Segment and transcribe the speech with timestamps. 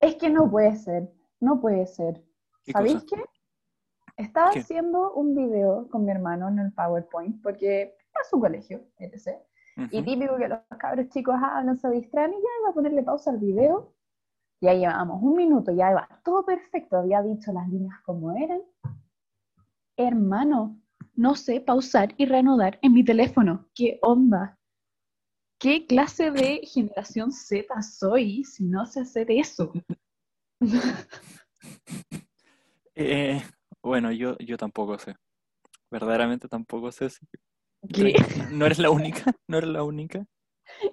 [0.00, 2.22] Es que no puede ser, no puede ser.
[2.64, 3.22] ¿Qué ¿Sabéis qué?
[4.16, 4.60] Estaba ¿Qué?
[4.60, 9.38] haciendo un video con mi hermano en el PowerPoint porque a su colegio, etc.
[9.90, 13.30] Y típico que los cabros chicos hablan, se distraen y ya iba a ponerle pausa
[13.30, 13.94] al video.
[14.60, 18.60] Ya llevábamos un minuto, ya iba todo perfecto, había dicho las líneas como eran.
[19.96, 20.78] Hermano,
[21.14, 23.68] no sé pausar y reanudar en mi teléfono.
[23.74, 24.58] ¿Qué onda?
[25.60, 29.72] ¿Qué clase de generación Z soy si no sé hacer eso?
[33.02, 33.42] Eh,
[33.82, 35.14] bueno, yo, yo tampoco sé.
[35.90, 37.08] Verdaderamente tampoco sé.
[37.88, 38.14] que ¿Qué?
[38.50, 40.26] No eres la única, no eres la única.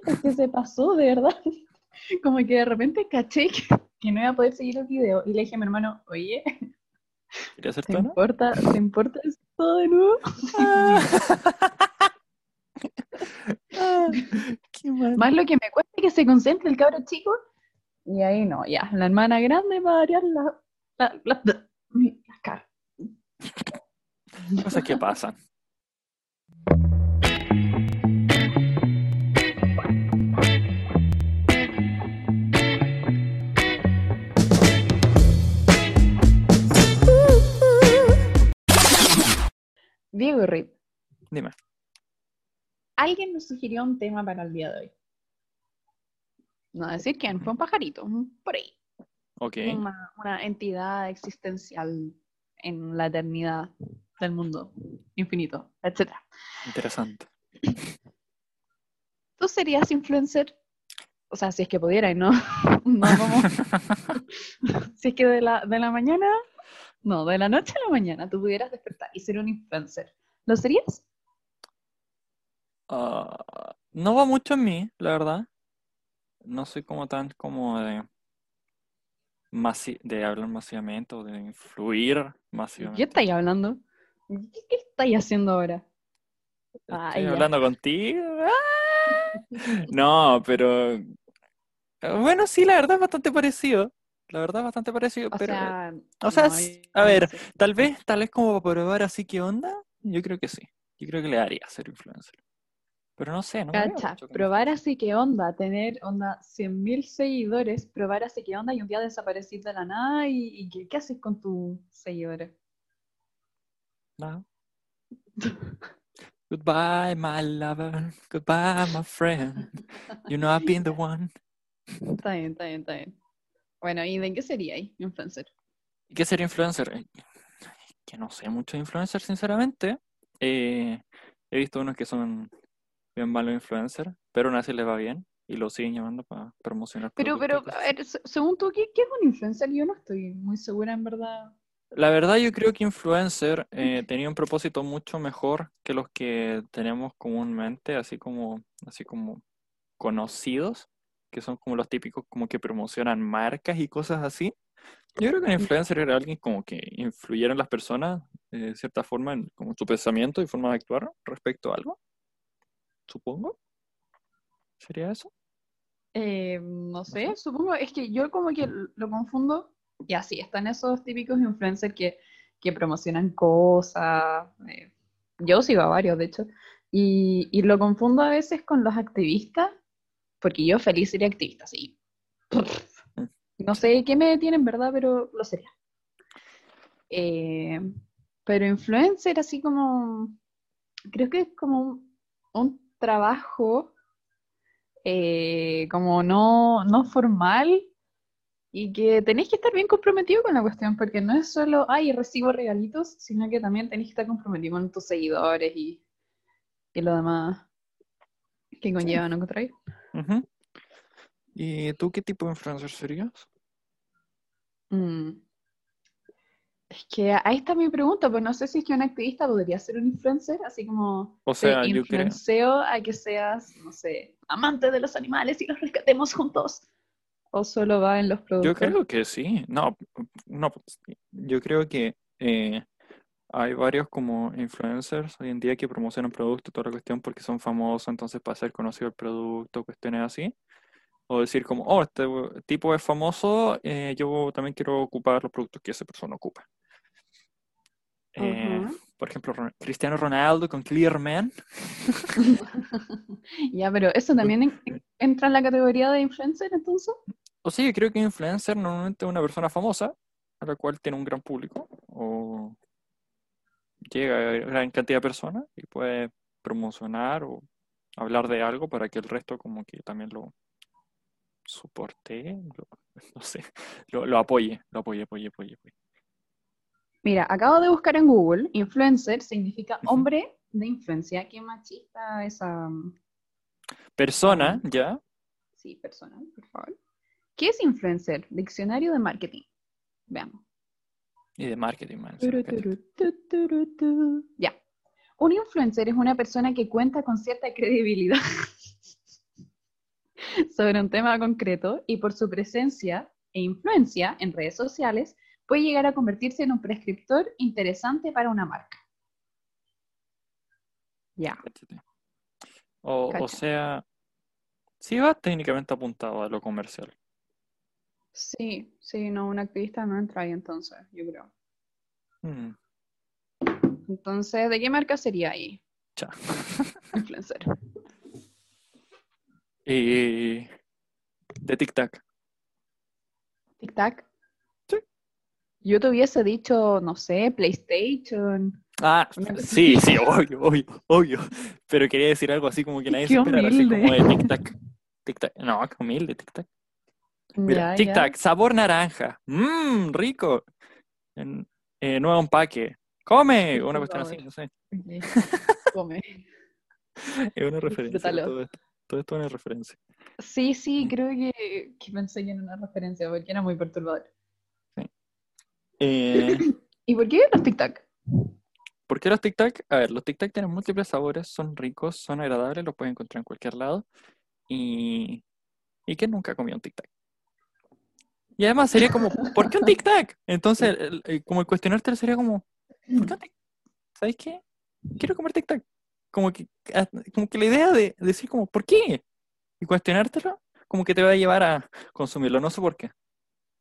[0.05, 1.35] Es que se pasó, de verdad.
[2.23, 3.63] Como que de repente caché que,
[3.99, 5.21] que no iba a poder seguir el video.
[5.25, 6.43] Y le dije a mi hermano, oye,
[7.55, 10.17] ¿Querías hacer ¿te importa, ¿te importa esto de nuevo?
[10.57, 11.01] Ah,
[14.71, 15.17] qué mal.
[15.17, 17.31] Más lo que me cuesta que se concentre el cabro chico.
[18.05, 20.61] Y ahí no, ya, la hermana grande va a variar la,
[20.97, 22.65] la, la, las caras.
[24.63, 25.35] Cosas que pasan.
[40.11, 40.73] Diego Rip,
[41.29, 41.51] Dime.
[42.97, 44.91] Alguien nos sugirió un tema para el día de hoy.
[46.73, 48.73] No decir quién, fue un pajarito, un- por ahí.
[49.39, 49.57] Ok.
[49.77, 52.13] Una, una entidad existencial
[52.57, 53.69] en la eternidad
[54.19, 54.73] del mundo
[55.15, 56.09] infinito, etc.
[56.65, 57.27] Interesante.
[59.37, 60.57] ¿Tú serías influencer?
[61.29, 62.31] O sea, si es que pudiera y no,
[62.85, 63.41] no como...
[64.95, 66.27] si es que de la, de la mañana,
[67.03, 70.15] no, de la noche a la mañana tú pudieras despertar y ser un influencer.
[70.45, 71.03] ¿Lo serías?
[72.89, 75.47] Ah, no va mucho en mí, la verdad.
[76.45, 78.01] No soy como tan como de,
[79.51, 82.33] masi- de hablar masivamente o de influir
[82.93, 83.03] ¿Qué masivamente.
[83.03, 83.77] estáis hablando?
[84.27, 85.83] ¿Qué, qué estáis haciendo ahora?
[86.87, 87.33] Estoy Ah, ya.
[87.33, 88.21] hablando contigo.
[88.45, 88.51] ¡Ah!
[89.89, 91.05] No, pero eh,
[92.01, 93.91] bueno, sí, la verdad es bastante parecido.
[94.29, 96.53] La verdad es bastante parecido, O pero sea, o sea, no,
[96.93, 100.47] a ver, tal vez, tal vez como para probar así qué onda, yo creo que
[100.47, 100.61] sí.
[100.99, 102.35] Yo creo que le daría ser influencer.
[103.17, 108.43] Pero no sé, no Cacha, probar así que onda, tener onda 100.000 seguidores, probar así
[108.43, 111.41] que onda y un día desaparecer de la nada y, y ¿qué, qué haces con
[111.41, 112.51] tus seguidores?
[114.19, 114.45] No.
[116.49, 118.13] Goodbye, my lover.
[118.29, 119.67] Goodbye, my friend.
[120.29, 121.29] You know I've been the one.
[121.87, 123.19] Está bien, está bien, está bien.
[123.81, 125.47] Bueno, ¿y de qué sería ahí, influencer?
[126.07, 127.05] ¿Y qué sería influencer?
[128.05, 129.97] Que no sé mucho de influencer, sinceramente.
[130.39, 131.01] Eh,
[131.49, 132.49] he visto unos que son
[133.17, 137.11] bien malos influencers, pero aún así les va bien y lo siguen llamando para promocionar
[137.15, 139.69] Pero, pero, a ver, según tú, ¿qué, qué es un influencer?
[139.71, 141.53] Yo no estoy muy segura, en verdad.
[141.91, 146.61] La verdad, yo creo que influencer eh, tenía un propósito mucho mejor que los que
[146.71, 149.41] tenemos comúnmente, así como, así como
[149.97, 150.89] conocidos,
[151.31, 154.53] que son como los típicos como que promocionan marcas y cosas así.
[155.19, 158.75] Yo creo que un influencer era alguien como que influyera en las personas eh, de
[158.75, 161.99] cierta forma en como su pensamiento y forma de actuar respecto a algo,
[163.07, 163.59] supongo.
[164.77, 165.31] ¿Sería eso?
[166.13, 169.73] Eh, no sé, supongo, es que yo como que lo confundo,
[170.07, 172.17] y así, están esos típicos influencers que,
[172.59, 174.91] que promocionan cosas, eh,
[175.39, 176.47] yo sigo a varios, de hecho,
[176.91, 179.69] y, y lo confundo a veces con los activistas,
[180.39, 181.99] porque yo feliz sería activista, sí.
[183.59, 185.69] No sé qué me detiene en verdad, pero lo sería.
[187.09, 187.81] Eh,
[188.43, 190.29] pero influencer, así como,
[191.11, 192.17] creo que es como un,
[192.53, 193.93] un trabajo
[195.03, 197.81] eh, como no, no formal
[198.71, 202.11] y que tenéis que estar bien comprometido con la cuestión, porque no es solo, ay,
[202.11, 206.03] recibo regalitos, sino que también tenéis que estar comprometido con tus seguidores y,
[206.93, 207.65] y lo demás
[208.81, 209.71] que conlleva, ¿no encontráis?
[211.53, 213.31] ¿Y tú qué tipo de influencer serías?
[214.89, 215.46] Mm.
[216.97, 219.77] Es que ahí está mi pregunta, pues no sé si es que un activista podría
[219.77, 224.35] ser un influencer, así como O te yo creo, influencio a que seas, no sé,
[224.47, 226.89] amante de los animales y los rescatemos juntos.
[227.51, 228.77] O solo va en los yo productos.
[228.77, 229.63] creo que sí.
[229.67, 229.95] No,
[230.47, 230.71] no,
[231.31, 232.83] yo creo que eh,
[233.53, 237.59] hay varios como influencers hoy en día que promocionan productos, toda la cuestión, porque son
[237.59, 240.51] famosos, entonces para ser conocido el producto, cuestiones así.
[241.27, 242.25] O decir como, oh, este
[242.65, 246.65] tipo es famoso, eh, yo también quiero ocupar los productos que esa persona ocupa.
[248.39, 248.85] Eh,
[249.17, 251.51] por ejemplo, Cristiano Ronaldo con Clear Man.
[253.73, 257.13] Ya, pero eso también en- entra en la categoría de influencer, entonces.
[257.61, 260.13] O sea, yo creo que influencer normalmente es una persona famosa,
[260.59, 262.75] a la cual tiene un gran público, o
[264.11, 266.29] llega a gran cantidad de personas y puede
[266.61, 267.61] promocionar o
[268.15, 270.53] hablar de algo para que el resto como que también lo
[271.65, 272.87] soporte, lo-
[273.35, 273.63] no sé,
[274.07, 275.93] lo, lo apoye, lo apoye, apoye, apoye, apoye.
[277.27, 281.49] Mira, acabo de buscar en Google, influencer significa hombre de influencia.
[281.49, 282.89] Qué machista esa,
[284.15, 284.89] Persona, Ah.
[284.89, 285.21] ¿ya?
[285.75, 286.97] sí, persona, por favor.
[287.57, 288.47] ¿Qué es influencer?
[288.49, 289.63] Diccionario de marketing.
[290.27, 290.61] Veamos.
[291.57, 292.37] Y de marketing, man.
[292.37, 292.95] Turu, turu,
[293.97, 294.45] turu.
[294.57, 294.73] Ya.
[295.37, 298.39] Un influencer es una persona que cuenta con cierta credibilidad
[300.77, 305.35] sobre un tema concreto y por su presencia e influencia en redes sociales
[305.67, 308.97] puede llegar a convertirse en un prescriptor interesante para una marca.
[311.35, 311.57] Ya.
[313.01, 314.03] O, sea,
[314.99, 317.15] sí va técnicamente apuntado a lo comercial.
[318.31, 321.51] Sí, sí, no, un activista no entra ahí entonces, yo creo.
[322.41, 322.71] Mm,
[324.09, 325.81] Entonces, ¿de qué marca sería ahí?
[326.15, 326.29] cha.
[327.15, 327.59] Influencer.
[329.85, 330.67] Y
[331.61, 332.19] de TikTok.
[333.79, 334.27] Tic Tac.
[335.87, 338.83] Yo te hubiese dicho, no sé, PlayStation.
[339.01, 341.39] Ah, sí, sí, obvio, obvio, obvio.
[341.87, 344.35] Pero quería decir algo así como que nadie se esperara, así como de.
[344.35, 344.71] TikTok.
[345.23, 345.51] TikTok.
[345.55, 346.65] No, qué humilde, TikTok.
[347.55, 348.13] Mira, Ya, Tic ya.
[348.13, 349.39] Tac, sabor naranja.
[349.45, 350.65] Mmm, rico.
[351.37, 351.65] En,
[352.01, 352.97] eh, nuevo empaque.
[353.23, 353.81] Come.
[353.81, 354.69] Una cuestión así, no sé.
[355.93, 356.21] Come.
[357.55, 358.29] Es una referencia.
[358.31, 359.97] Todo esto, todo esto es una referencia.
[360.39, 364.25] Sí, sí, creo que, que pensé que era una referencia porque era muy perturbador.
[365.99, 366.57] Eh,
[367.05, 368.05] ¿Y por qué los Tic Tac?
[369.07, 369.85] ¿Por qué los Tic Tac?
[369.89, 373.39] A ver, los Tic Tac tienen múltiples sabores, son ricos, son agradables, los puedes encontrar
[373.39, 374.05] en cualquier lado.
[374.69, 375.43] Y.
[376.05, 377.09] ¿Y quién nunca ha comido un Tic Tac?
[378.57, 380.37] Y además sería como, ¿por qué un Tic Tac?
[380.47, 382.65] Entonces, el- el- como el cuestionarte sería como,
[383.17, 383.53] ¿por qué un Tic
[384.19, 384.61] ¿Sabes qué?
[385.19, 385.83] Quiero comer Tic Tac.
[386.31, 386.67] Como que,
[387.33, 389.23] como que la idea de decir como, ¿por qué?
[389.79, 393.11] Y cuestionártelo, como que te va a llevar a consumirlo, no sé por qué.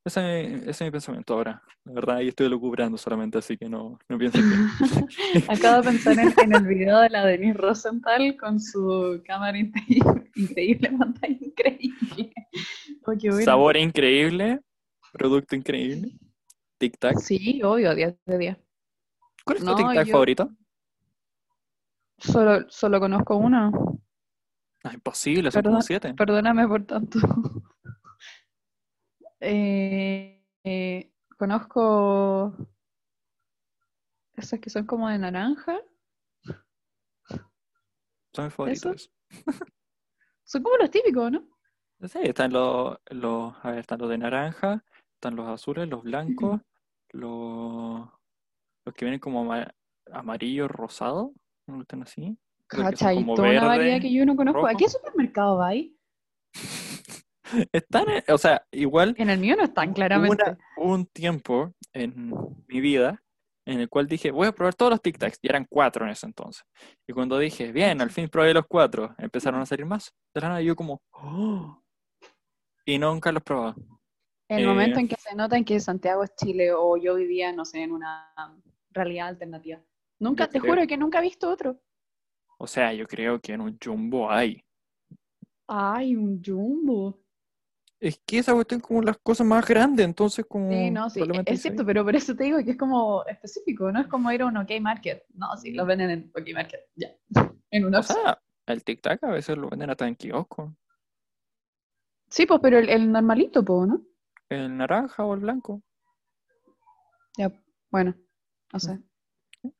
[0.06, 1.62] Ese, es mi- ese es mi pensamiento ahora.
[1.85, 4.43] La verdad, yo estoy lucubrando solamente, así que no, no piensen
[5.32, 5.53] que...
[5.53, 10.31] Acabo de pensar en, en el video de la Denise Rosenthal con su cámara increíble,
[10.37, 12.32] increíble pantalla increíble.
[13.05, 13.41] Oh.
[13.43, 14.61] Sabor increíble,
[15.12, 16.12] producto increíble.
[16.79, 17.19] Tic Tac.
[17.19, 18.56] Sí, obvio, 10 de 10.
[19.44, 20.50] ¿Cuál es tu No, Tic Tac yo- favorito?
[22.19, 24.00] Solo, solo conozco uno.
[24.85, 26.14] Ah, imposible, son como siete.
[26.14, 27.19] Perdóname por tanto.
[29.48, 32.52] Eh, eh, conozco
[34.34, 35.78] esas que son como de naranja.
[38.34, 39.12] Son mis favoritos.
[40.43, 41.46] Son como los típicos, ¿no?
[42.08, 44.84] Sí, están los, los, a ver, están los de naranja,
[45.14, 46.60] están los azules, los blancos,
[47.12, 48.08] los,
[48.84, 49.72] los que vienen como ama-
[50.12, 51.32] amarillo, rosado,
[51.69, 52.37] ¿no están así?
[52.66, 54.66] Cacha, y toda una variedad que yo no conozco.
[54.66, 54.78] ¿A rojo.
[54.78, 55.96] qué supermercado va ahí?
[57.72, 60.43] Están, o sea, igual En el mío no están, claramente.
[60.44, 62.32] una- un tiempo en
[62.69, 63.22] mi vida
[63.66, 66.12] en el cual dije, voy a probar todos los Tic Tacs, y eran cuatro en
[66.12, 66.64] ese entonces.
[67.08, 70.12] Y cuando dije, bien, al fin probé los cuatro, empezaron a salir más.
[70.34, 71.82] De la nada yo como, "Oh",
[72.87, 73.75] y nunca los probaba.
[74.48, 77.53] El Eh, momento en que se nota en que Santiago es Chile o yo vivía,
[77.53, 78.32] no sé, en una
[78.93, 79.82] realidad alternativa.
[80.20, 81.81] Nunca, te creo- juro que nunca he visto otro.
[82.58, 84.62] O sea, yo creo que en un jumbo hay.
[85.67, 87.19] Ay, un jumbo.
[87.98, 91.20] Es que esa cuestión es como las cosas más grandes, entonces como Sí, no, sí,
[91.46, 91.86] es cierto, hay.
[91.86, 94.56] pero por eso te digo que es como específico, no es como ir a un
[94.58, 95.24] OK Market.
[95.34, 97.08] No, sí, lo venden en OK Market, ya.
[97.70, 100.76] En un O sea, el Tic Tac a veces lo venden hasta en kiosco.
[102.29, 104.03] Sí, pues, pero el, el normalito, pues, ¿no?
[104.48, 105.82] El naranja o el blanco.
[107.38, 107.53] Ya,
[107.91, 108.15] bueno,
[108.72, 109.00] no sé.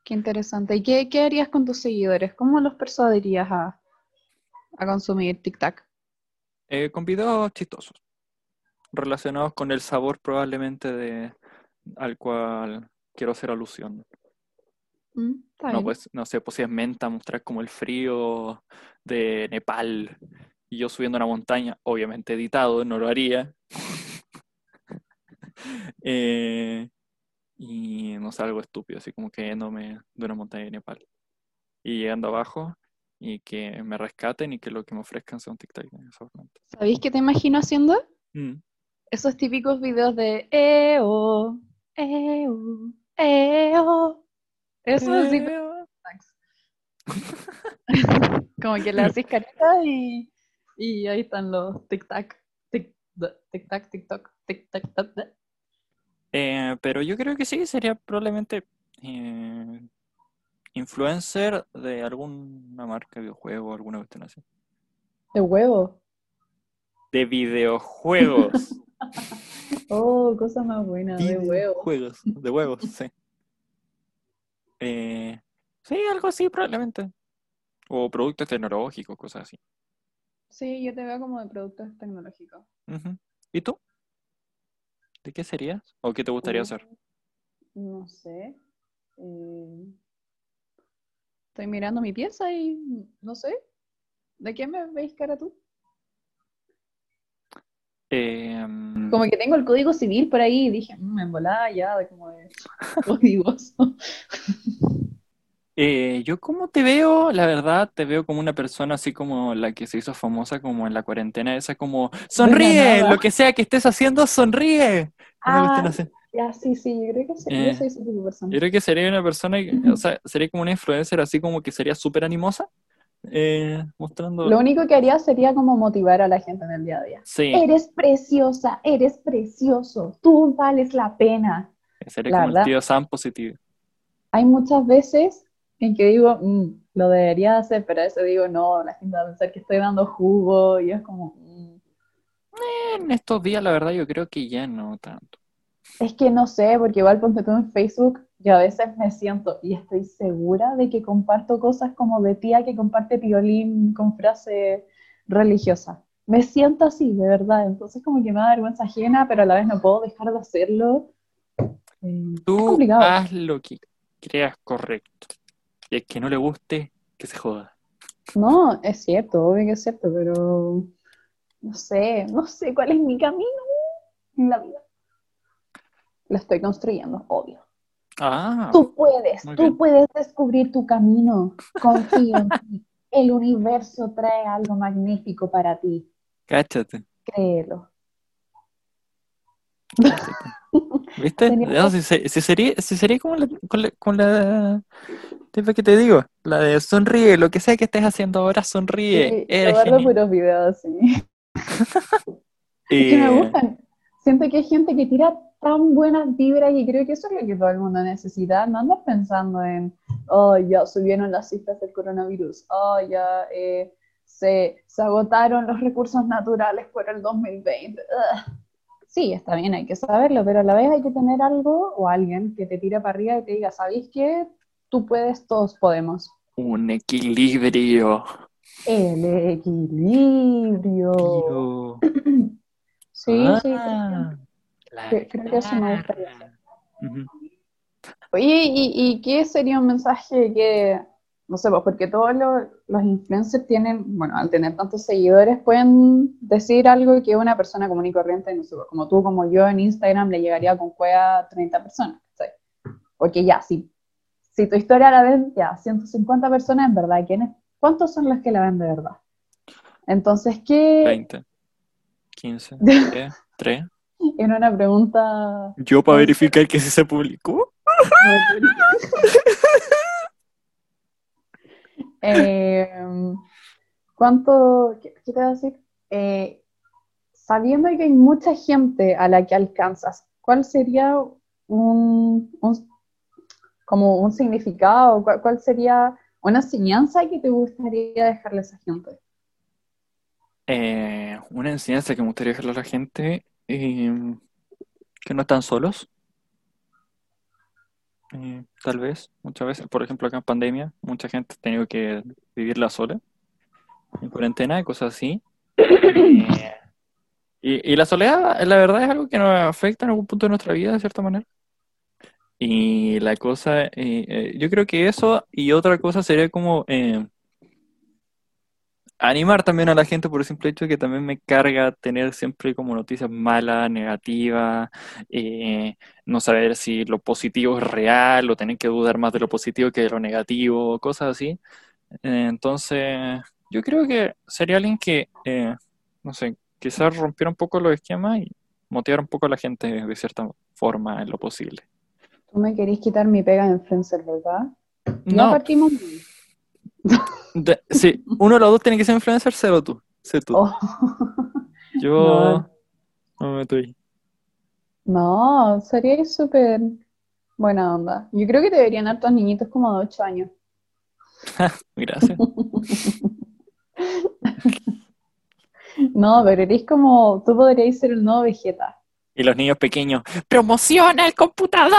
[0.05, 0.75] Qué interesante.
[0.77, 2.35] ¿Y qué, qué harías con tus seguidores?
[2.35, 3.81] ¿Cómo los persuadirías a,
[4.79, 5.83] a consumir TikTok?
[6.69, 7.95] Eh, con videos chistosos.
[8.97, 11.33] Relacionados con el sabor probablemente de
[11.97, 14.03] al cual quiero hacer alusión.
[15.15, 15.35] Mm,
[15.73, 18.65] No, pues, no sé, pues si es menta, mostrar como el frío
[19.05, 20.17] de Nepal
[20.71, 23.55] y yo subiendo una montaña, obviamente editado, no lo haría.
[26.03, 26.89] Eh,
[27.57, 31.05] y no sé, algo estúpido, así como cayéndome de una montaña de Nepal.
[31.83, 32.75] Y llegando abajo
[33.19, 36.61] y que me rescaten y que lo que me ofrezcan sea un ese momento.
[36.67, 37.95] ¿Sabéis qué te imagino haciendo?
[38.35, 38.61] Mm.
[39.11, 41.59] Esos típicos videos de EO,
[41.97, 44.25] EO, EO.
[44.85, 45.67] Eso así, Eh,
[48.63, 50.29] como que le haces carita y,
[50.77, 52.37] y ahí están los tic-tac.
[52.71, 52.95] Tic,
[53.53, 54.31] Tic-tac, tic-tac,
[54.71, 55.35] tac, tac.
[56.33, 58.65] Eh, pero yo creo que sí, sería probablemente
[59.03, 59.81] eh,
[60.75, 64.43] influencer de alguna marca de videojuego, alguna cuestión así.
[65.35, 66.01] De huevo.
[67.13, 68.75] De videojuegos.
[69.91, 71.85] Oh, cosa más buena, de huevo.
[71.85, 73.07] Videojuegos, de huevos, sí.
[74.81, 75.41] Eh,
[75.83, 77.11] sí, algo así probablemente.
[77.89, 79.59] O productos tecnológicos, cosas así.
[80.51, 82.65] Sí, yo te veo como de productos tecnológicos.
[83.53, 83.79] ¿Y tú?
[85.23, 85.83] ¿De qué serías?
[86.01, 86.87] ¿O qué te gustaría hacer?
[87.75, 88.57] Mm, No sé.
[89.17, 89.87] eh,
[91.49, 92.79] Estoy mirando mi pieza y
[93.23, 93.55] no sé.
[94.39, 95.59] ¿De qué me veis cara tú?
[98.19, 101.71] Eh, mm, Como que tengo el código civil por ahí y dije, "Mm, en volada
[101.71, 102.49] ya, de como de
[103.05, 103.75] códigos.
[105.79, 109.73] eh, yo como te veo, la verdad, te veo como una persona así como la
[109.73, 113.63] que se hizo famosa como en la cuarentena, esa como, sonríe, lo que sea que
[113.63, 115.13] estés haciendo, sonríe.
[115.43, 115.93] Ah,
[116.33, 118.53] ya, sí, sí, yo creo que sí, Eh, yo soy ese tipo de persona.
[118.53, 119.59] Yo creo que sería una persona,
[119.93, 122.69] o sea, sería como una influencer así como que sería súper animosa,
[123.31, 124.49] eh, mostrando...
[124.49, 127.21] Lo único que haría sería como motivar a la gente en el día a día.
[127.25, 131.71] Sí, Eres preciosa, eres precioso, tú vales la pena.
[132.07, 133.57] sería la como el tío Sam positivo.
[134.31, 135.45] Hay muchas veces
[135.81, 139.23] en que digo, "Mm, lo debería hacer, pero a veces digo, no, la gente va
[139.23, 141.77] a pensar que estoy dando jugo y es como, "Mm".
[142.95, 145.39] En estos días, la verdad, yo creo que ya no tanto.
[145.99, 149.59] es que no sé, porque igual ponte tú en Facebook, yo a veces me siento
[149.61, 154.87] y estoy segura de que comparto cosas como de tía que comparte violín con frase
[155.27, 156.05] religiosa.
[156.27, 157.67] Me siento así, de verdad.
[157.67, 160.39] Entonces como que me da vergüenza ajena, pero a la vez no puedo dejar de
[160.39, 161.11] hacerlo.
[162.03, 163.81] Eh, es Tú haz lo que
[164.21, 165.27] creas correcto.
[165.91, 167.77] Y el que no le guste, que se joda.
[168.37, 170.85] No, es cierto, obvio que es cierto, pero
[171.63, 173.51] no sé, no sé cuál es mi camino
[174.37, 174.79] en la vida.
[176.29, 177.66] Lo estoy construyendo, obvio.
[178.21, 179.77] Ah, Tú puedes, tú bien.
[179.77, 181.55] puedes descubrir tu camino.
[181.81, 182.87] Confío en ti.
[183.11, 186.11] El universo trae algo magnífico para ti.
[186.47, 187.05] cáchate.
[187.25, 187.91] Créelo.
[190.03, 190.33] cáchate.
[191.23, 191.51] ¿Viste?
[191.57, 194.83] No, si, se- si sería, si sería como la, con la, con la
[195.75, 199.31] que te digo, la de sonríe, lo que sea que estés haciendo ahora, sonríe.
[199.31, 200.89] Sí, Eres yo puros videos así.
[202.89, 203.79] Es que me gustan.
[204.23, 207.47] Siento que hay gente que tira tan buenas vibras y creo que eso es lo
[207.47, 208.67] que todo el mundo necesita.
[208.67, 209.93] No andas pensando en,
[210.29, 213.93] oh, ya subieron las cifras del coronavirus, oh, ya eh,
[214.25, 218.01] se, se agotaron los recursos naturales por el 2020.
[218.01, 218.55] Ugh.
[219.07, 222.07] Sí, está bien, hay que saberlo, pero a la vez hay que tener algo o
[222.07, 224.47] alguien que te tire para arriba y te diga, ¿sabéis qué?
[224.91, 226.31] Tú puedes, todos podemos.
[226.57, 228.25] un equilibrio.
[228.87, 231.13] El equilibrio.
[233.13, 233.75] Sí, sí,
[235.11, 236.53] Creo, que eso me gustaría hacer.
[237.03, 237.27] Ujú.
[238.33, 241.01] Oye, ¿y, y qué sería un mensaje que,
[241.49, 246.37] no sé, pues porque todos los, los influencers tienen, bueno, al tener tantos seguidores, pueden
[246.41, 249.67] decir algo que una persona común y corriente, no sé, pues, como tú, como yo
[249.69, 252.21] en Instagram, le llegaría con cueva a 30 personas.
[253.17, 253.91] Porque ya, si,
[254.53, 258.51] si tu historia la ven, ya, 150 personas, en verdad, ¿quiénes, ¿cuántos son los que
[258.51, 259.17] la ven de verdad?
[260.07, 261.03] Entonces, ¿qué?
[261.05, 261.45] 20,
[262.31, 262.77] 15,
[263.11, 263.85] 3, 3.
[264.39, 265.75] Era una pregunta...
[265.79, 267.73] Yo para verificar que sí se publicó.
[272.23, 272.89] Eh,
[274.15, 275.81] ¿cuánto, qué, qué te voy a decir?
[276.11, 276.63] Eh,
[277.33, 281.19] sabiendo que hay mucha gente a la que alcanzas, ¿cuál sería
[281.69, 282.89] un, un-
[283.85, 285.23] como un significado?
[285.23, 289.19] ¿Cuál, cuál sería una enseñanza que te gustaría dejarle a esa gente?
[290.67, 294.35] Eh, una enseñanza que me gustaría dejarle a la gente, eh,
[295.21, 296.09] que no están solos.
[298.33, 302.23] Eh, tal vez, muchas veces, por ejemplo, acá en pandemia, mucha gente ha tenido que
[302.55, 303.19] vivirla sola,
[304.21, 305.43] en cuarentena y cosas así.
[305.77, 306.73] Eh,
[307.61, 310.51] y, y la soledad, la verdad, es algo que nos afecta en algún punto de
[310.51, 311.45] nuestra vida, de cierta manera.
[312.59, 316.85] Y la cosa, eh, eh, yo creo que eso y otra cosa sería como
[319.19, 322.35] animar también a la gente por el simple hecho de que también me carga tener
[322.35, 324.91] siempre como noticias malas, negativas,
[325.31, 325.97] eh,
[326.27, 329.91] no saber si lo positivo es real o tener que dudar más de lo positivo
[329.91, 331.59] que de lo negativo, cosas así.
[332.23, 335.75] Eh, entonces, yo creo que sería alguien que, eh,
[336.23, 338.53] no sé, quizás rompiera un poco los esquemas y
[338.89, 341.83] motivar un poco a la gente de cierta forma en lo posible.
[342.53, 344.69] Tú me querís quitar mi pega de influencer, ¿verdad?
[345.25, 346.21] Ya No, partimos bien.
[347.91, 350.57] Sí, uno de los dos tiene que ser influencer, cero tú, sé tú.
[350.57, 350.73] Oh.
[352.01, 352.71] Yo, No.
[353.39, 353.95] No me meto ahí.
[355.05, 356.81] No, sería súper
[357.57, 358.29] buena onda.
[358.33, 360.51] Yo creo que deberían hartos niñitos como de 8 años.
[361.97, 362.39] Gracias.
[366.15, 368.99] No, pero eres como, tú podrías ser el nuevo Vegeta.
[369.35, 371.97] Y los niños pequeños, ¡promociona el computador!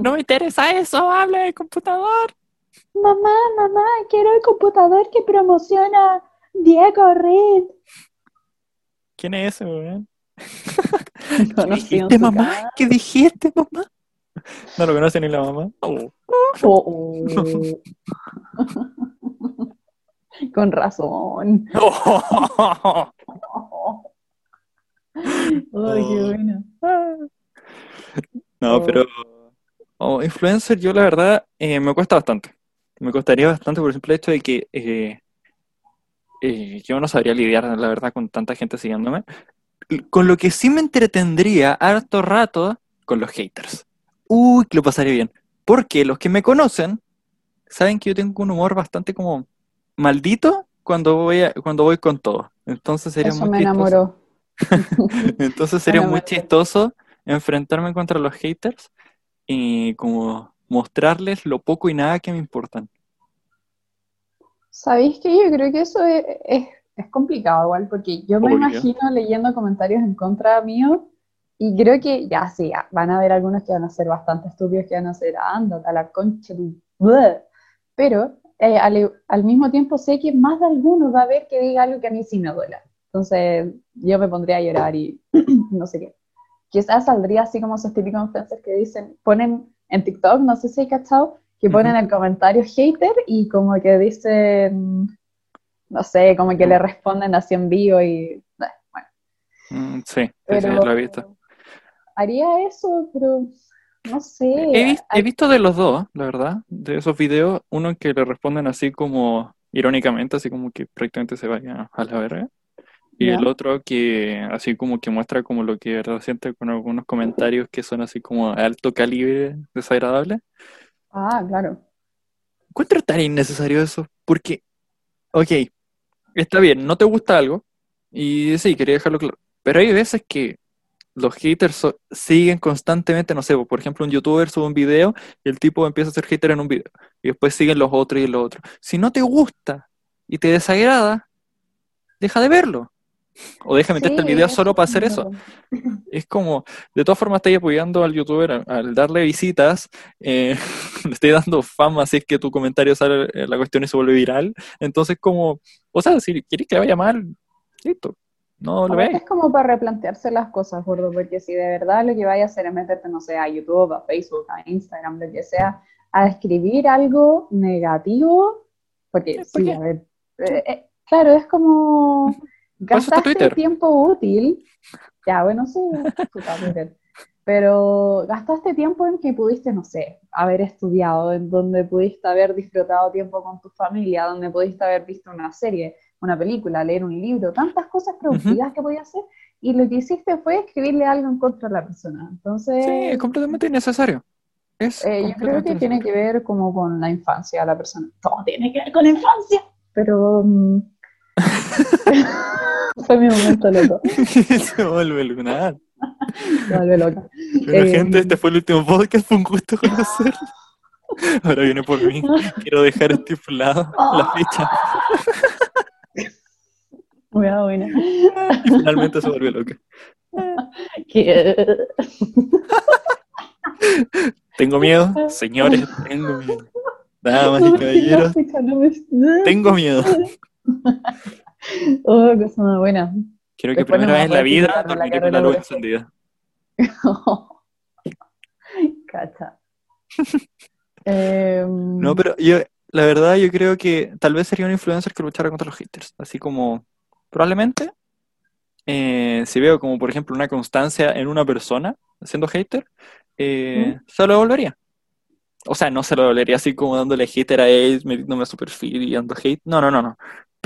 [0.00, 2.32] no me interesa eso, habla del computador.
[2.94, 7.64] Mamá, mamá, quiero el computador que promociona Diego Red.
[9.16, 10.08] ¿Quién es ese, weón?
[10.36, 12.70] ¿Qué ¿Qué dijiste, mamá?
[12.76, 13.86] ¿Qué dijiste, mamá?
[14.78, 15.70] No lo conoce ni la mamá.
[15.80, 16.12] Oh.
[16.62, 17.24] Oh, oh.
[20.54, 21.66] Con razón.
[21.74, 23.10] Oh.
[25.14, 26.64] Ay, qué bueno.
[28.60, 28.82] No, Oh.
[28.84, 29.04] pero
[29.96, 32.55] como influencer yo la verdad eh, me cuesta bastante.
[33.00, 35.20] Me costaría bastante por el simple hecho de que eh,
[36.42, 39.24] eh, yo no sabría lidiar, la verdad, con tanta gente siguiéndome.
[40.10, 43.86] Con lo que sí me entretendría harto rato con los haters.
[44.28, 45.30] Uy, que lo pasaría bien.
[45.64, 47.00] Porque los que me conocen
[47.68, 49.46] saben que yo tengo un humor bastante como
[49.96, 52.50] maldito cuando voy a- cuando voy con todo.
[52.66, 53.80] Entonces sería Eso muy me chistoso.
[53.80, 54.16] enamoró.
[55.38, 56.92] Entonces sería muy chistoso
[57.24, 58.90] enfrentarme contra los haters
[59.46, 62.88] y como mostrarles lo poco y nada que me importan.
[64.70, 67.88] ¿Sabéis que yo creo que eso es, es- es complicado igual?
[67.88, 68.54] Porque yo me Obvio.
[68.54, 71.08] imagino leyendo comentarios en contra mío
[71.58, 74.48] y creo que ya sí, ya, van a haber algunos que van a ser bastante
[74.48, 76.54] estúpidos, que van a ser, ándate a la concha
[76.98, 77.42] bleh".
[77.94, 81.60] Pero eh, al, al mismo tiempo sé que más de alguno va a haber que
[81.60, 82.82] diga algo que a mí sí me duela.
[83.06, 85.20] Entonces yo me pondría a llorar y
[85.72, 86.16] no sé qué.
[86.70, 90.82] Quizás saldría así como esos típicos influencers que dicen, ponen en TikTok, no sé si
[90.82, 91.96] hay cachado, que ponen Ujú.
[91.96, 95.08] el comentario hater y como que dicen,
[95.90, 98.42] no sé, como que le responden así en vivo y eh,
[98.92, 99.08] bueno,
[99.70, 101.24] Mm, sí, sí, sí, pero lo he visto.
[102.16, 103.46] haría eso, pero
[104.04, 108.12] no sé, He, he visto de los dos, la verdad, de esos videos, uno que
[108.14, 112.48] le responden así como irónicamente, así como que prácticamente se vaya a la verga.
[113.18, 116.68] Y el otro que así como que muestra como lo que de verdad siente con
[116.70, 120.40] algunos comentarios que son así como de alto calibre, desagradable.
[121.10, 121.80] Ah, claro.
[122.70, 124.62] Encuentro tan innecesario eso, porque,
[125.32, 125.50] ok,
[126.34, 127.64] está bien, no te gusta algo,
[128.10, 130.58] y sí, quería dejarlo claro, pero hay veces que
[131.14, 135.50] los haters so- siguen constantemente, no sé, por ejemplo, un youtuber sube un video y
[135.50, 136.84] el tipo empieza a ser hater en un video,
[137.22, 138.62] y después siguen los otros y los otros.
[138.80, 139.88] Si no te gusta
[140.28, 141.28] y te desagrada,
[142.20, 142.92] deja de verlo.
[143.64, 145.30] O deja meterte el Sí, video solo para hacer es eso.
[146.10, 149.88] Es como, de todas formas, estáis apoyando al youtuber al, darle visitas,
[150.20, 150.56] eh,
[151.04, 153.96] le estáis dando fama si es que tu comentario sale, eh, la cuestión y se
[153.96, 154.54] vuelve viral.
[154.80, 155.60] Entonces, como,
[155.92, 157.26] o sea, si queréis que vaya mal,
[157.84, 158.14] listo,
[158.58, 159.16] no lo veáis.
[159.16, 162.46] es como para replantearse las cosas, gordo, porque si de verdad lo que vaya a
[162.46, 166.28] hacer es meterte, no sé, a YouTube, a Facebook, a Instagram, lo que sea, a
[166.28, 168.66] escribir algo negativo,
[169.10, 169.72] porque ¿Por sí, qué?
[169.74, 170.06] a ver,
[170.38, 172.34] eh, eh, claro, es como
[172.78, 174.64] gastaste tiempo útil,
[175.26, 175.80] ya, bueno, sí,
[176.32, 176.96] Twitter,
[177.44, 183.10] pero gastaste tiempo en que pudiste, no sé, haber estudiado, en donde pudiste haber disfrutado
[183.12, 187.52] tiempo con tu familia, donde pudiste haber visto una serie, una película, leer un libro,
[187.52, 189.22] tantas cosas productivas que podías hacer,
[189.60, 192.28] y lo que hiciste fue escribirle algo en contra de la persona.
[192.30, 194.22] Entonces, Sí, es completamente innecesario.
[194.78, 198.08] Es eh, yo creo que tiene que ver como con la infancia de la persona.
[198.20, 199.62] Todo tiene que ver con la infancia,
[199.92, 200.95] pero mm,
[203.06, 204.00] fue mi momento loco,
[204.74, 205.76] Se vuelve lunar.
[206.70, 207.28] me vuelve loca.
[207.66, 210.32] Pero Eh, gente, este fue el último podcast, fue un gusto conocerlo.
[211.44, 212.22] Ahora viene por mí.
[212.62, 214.70] Quiero dejar estipulado la fecha.
[217.30, 217.86] Buena, buena.
[217.86, 218.28] Y
[218.64, 219.76] finalmente se volvió loca.
[221.08, 221.76] Que-
[224.58, 226.66] Tengo miedo, señores, tengo miedo.
[227.22, 228.32] Damas y caballeros,
[229.44, 230.04] tengo miedo.
[232.04, 233.12] Oh, cosa más buena.
[233.56, 236.12] Quiero que Después primera me vez en la vida dormiré con la luz encendida.
[239.08, 239.58] Cacha.
[241.08, 245.22] Em, No, pero yo, la verdad, yo creo que tal vez sería un influencer que
[245.22, 246.14] luchara contra los haters.
[246.18, 246.84] Así como,
[247.30, 247.92] probablemente,
[248.86, 252.86] eh, si veo como, por ejemplo, una constancia en una persona siendo hater,
[253.38, 254.76] eh, se lo devolvería.
[255.68, 258.56] O sea, no se lo devolvería así como dándole hater a él, metiéndome a su
[258.56, 259.60] perfil y dando hate.
[259.64, 260.16] No, no, no, no.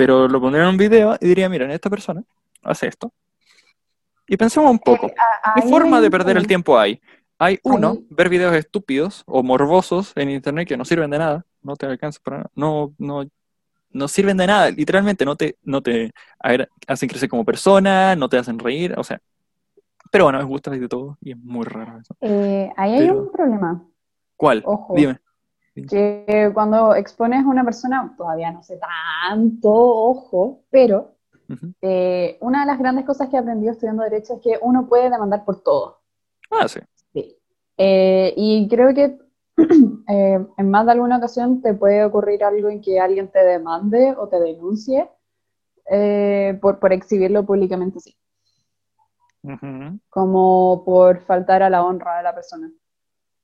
[0.01, 2.23] Pero lo pondría en un video y diría, miren, esta persona
[2.63, 3.13] hace esto.
[4.25, 5.05] Y pensemos un poco.
[5.05, 5.13] eh,
[5.53, 6.99] ¿Qué ahí forma hay de perder el tiempo hay?
[7.37, 11.75] Hay uno, ver videos estúpidos o morbosos en internet que no sirven de nada, no
[11.75, 13.25] te alcanzan para nada, no, no,
[13.91, 16.11] no sirven de nada, literalmente no te, no te
[16.43, 19.21] ver, hacen crecer como persona, no te hacen reír, o sea,
[20.11, 22.15] pero bueno, me gusta de todo y es muy raro eso.
[22.21, 23.83] Eh, ahí hay Pero- un problema.
[24.35, 24.63] ¿Cuál?
[24.65, 24.95] Ojo.
[24.95, 25.19] Dime.
[25.73, 31.15] Que cuando expones a una persona, todavía no sé tanto, ojo, pero
[31.81, 35.09] eh, una de las grandes cosas que he aprendido estudiando Derecho es que uno puede
[35.09, 36.01] demandar por todo.
[36.49, 36.79] Ah, sí.
[37.13, 37.37] Sí.
[37.77, 39.17] Eh, y creo que
[40.07, 44.13] eh, en más de alguna ocasión te puede ocurrir algo en que alguien te demande
[44.17, 45.09] o te denuncie
[46.61, 48.15] por, por exhibirlo públicamente así,
[50.09, 52.71] como por faltar a la honra de la persona.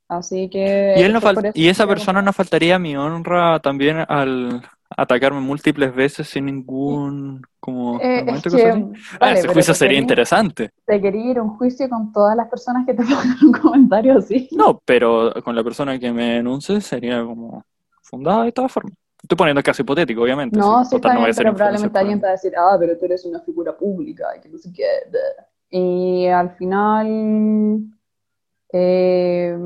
[0.09, 0.93] Así que...
[0.97, 1.19] Y, él no
[1.53, 7.99] y esa persona no faltaría mi honra también al atacarme múltiples veces sin ningún como
[8.01, 8.85] Eh, es que, así.
[9.13, 10.71] Ah, vale, ese juicio sería querí- interesante.
[10.85, 14.17] Te quería ir a un juicio con todas las personas que te pongan un comentario
[14.17, 14.47] así.
[14.53, 17.63] No, pero con la persona que me denuncie sería como
[18.03, 18.93] fundada de todas formas.
[19.21, 20.57] Estoy poniendo caso hipotético, obviamente.
[20.57, 20.95] No, sí.
[20.95, 23.25] está no bien, ser pero probablemente alguien te va a decir, ah, pero tú eres
[23.25, 24.85] una figura pública, y que no sé qué.
[25.09, 25.19] bleh".
[25.69, 27.89] Y al final,
[28.71, 29.57] eh,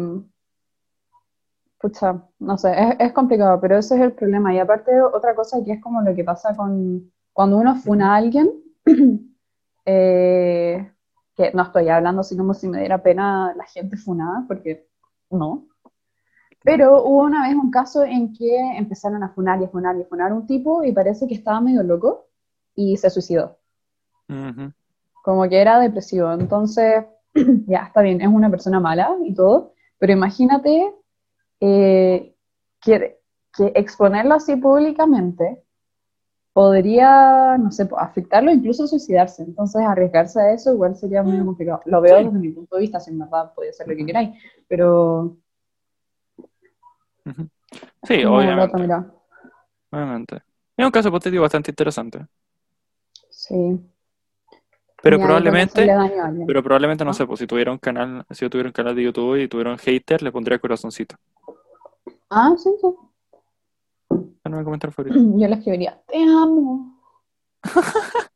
[1.82, 4.54] pucha, no sé, es, es complicado, pero ese es el problema.
[4.54, 8.18] Y aparte, otra cosa que es como lo que pasa con cuando uno funa a
[8.18, 8.52] alguien,
[9.86, 10.92] eh,
[11.36, 14.88] que no estoy hablando así como si me diera pena la gente funada, porque
[15.30, 15.68] no.
[16.64, 20.04] Pero hubo una vez un caso en que empezaron a funar y a funar y
[20.04, 22.28] a funar un tipo y parece que estaba medio loco
[22.76, 23.58] y se suicidó.
[25.24, 26.32] Como que era depresivo.
[26.32, 27.06] Entonces,
[27.68, 30.94] ya, está bien, es una persona mala y todo, pero imagínate
[31.62, 32.36] eh,
[32.82, 33.20] que,
[33.56, 35.64] que exponerlo así públicamente
[36.54, 39.44] podría, no sé, afectarlo, incluso suicidarse.
[39.44, 41.82] Entonces, arriesgarse a eso igual sería muy complicado.
[41.86, 42.26] Lo veo Sí.
[42.26, 44.32] desde mi punto de vista, si en verdad podía ser lo que queráis,
[44.68, 45.38] pero.
[48.04, 48.76] Sí, obviamente.
[49.92, 50.36] obviamente.
[50.76, 52.26] Es un caso hipotético bastante interesante.
[53.30, 53.80] Sí.
[55.02, 57.14] Pero probablemente, daño pero probablemente no ¿Ah?
[57.14, 59.72] sé, pues si tuviera un canal, si yo tuviera un canal de YouTube y tuviera
[59.72, 61.16] un hater, le pondría corazoncito.
[62.30, 62.88] Ah, sí, sí.
[64.44, 65.20] En mi comentario favorito.
[65.40, 66.98] Yo le escribiría, te amo.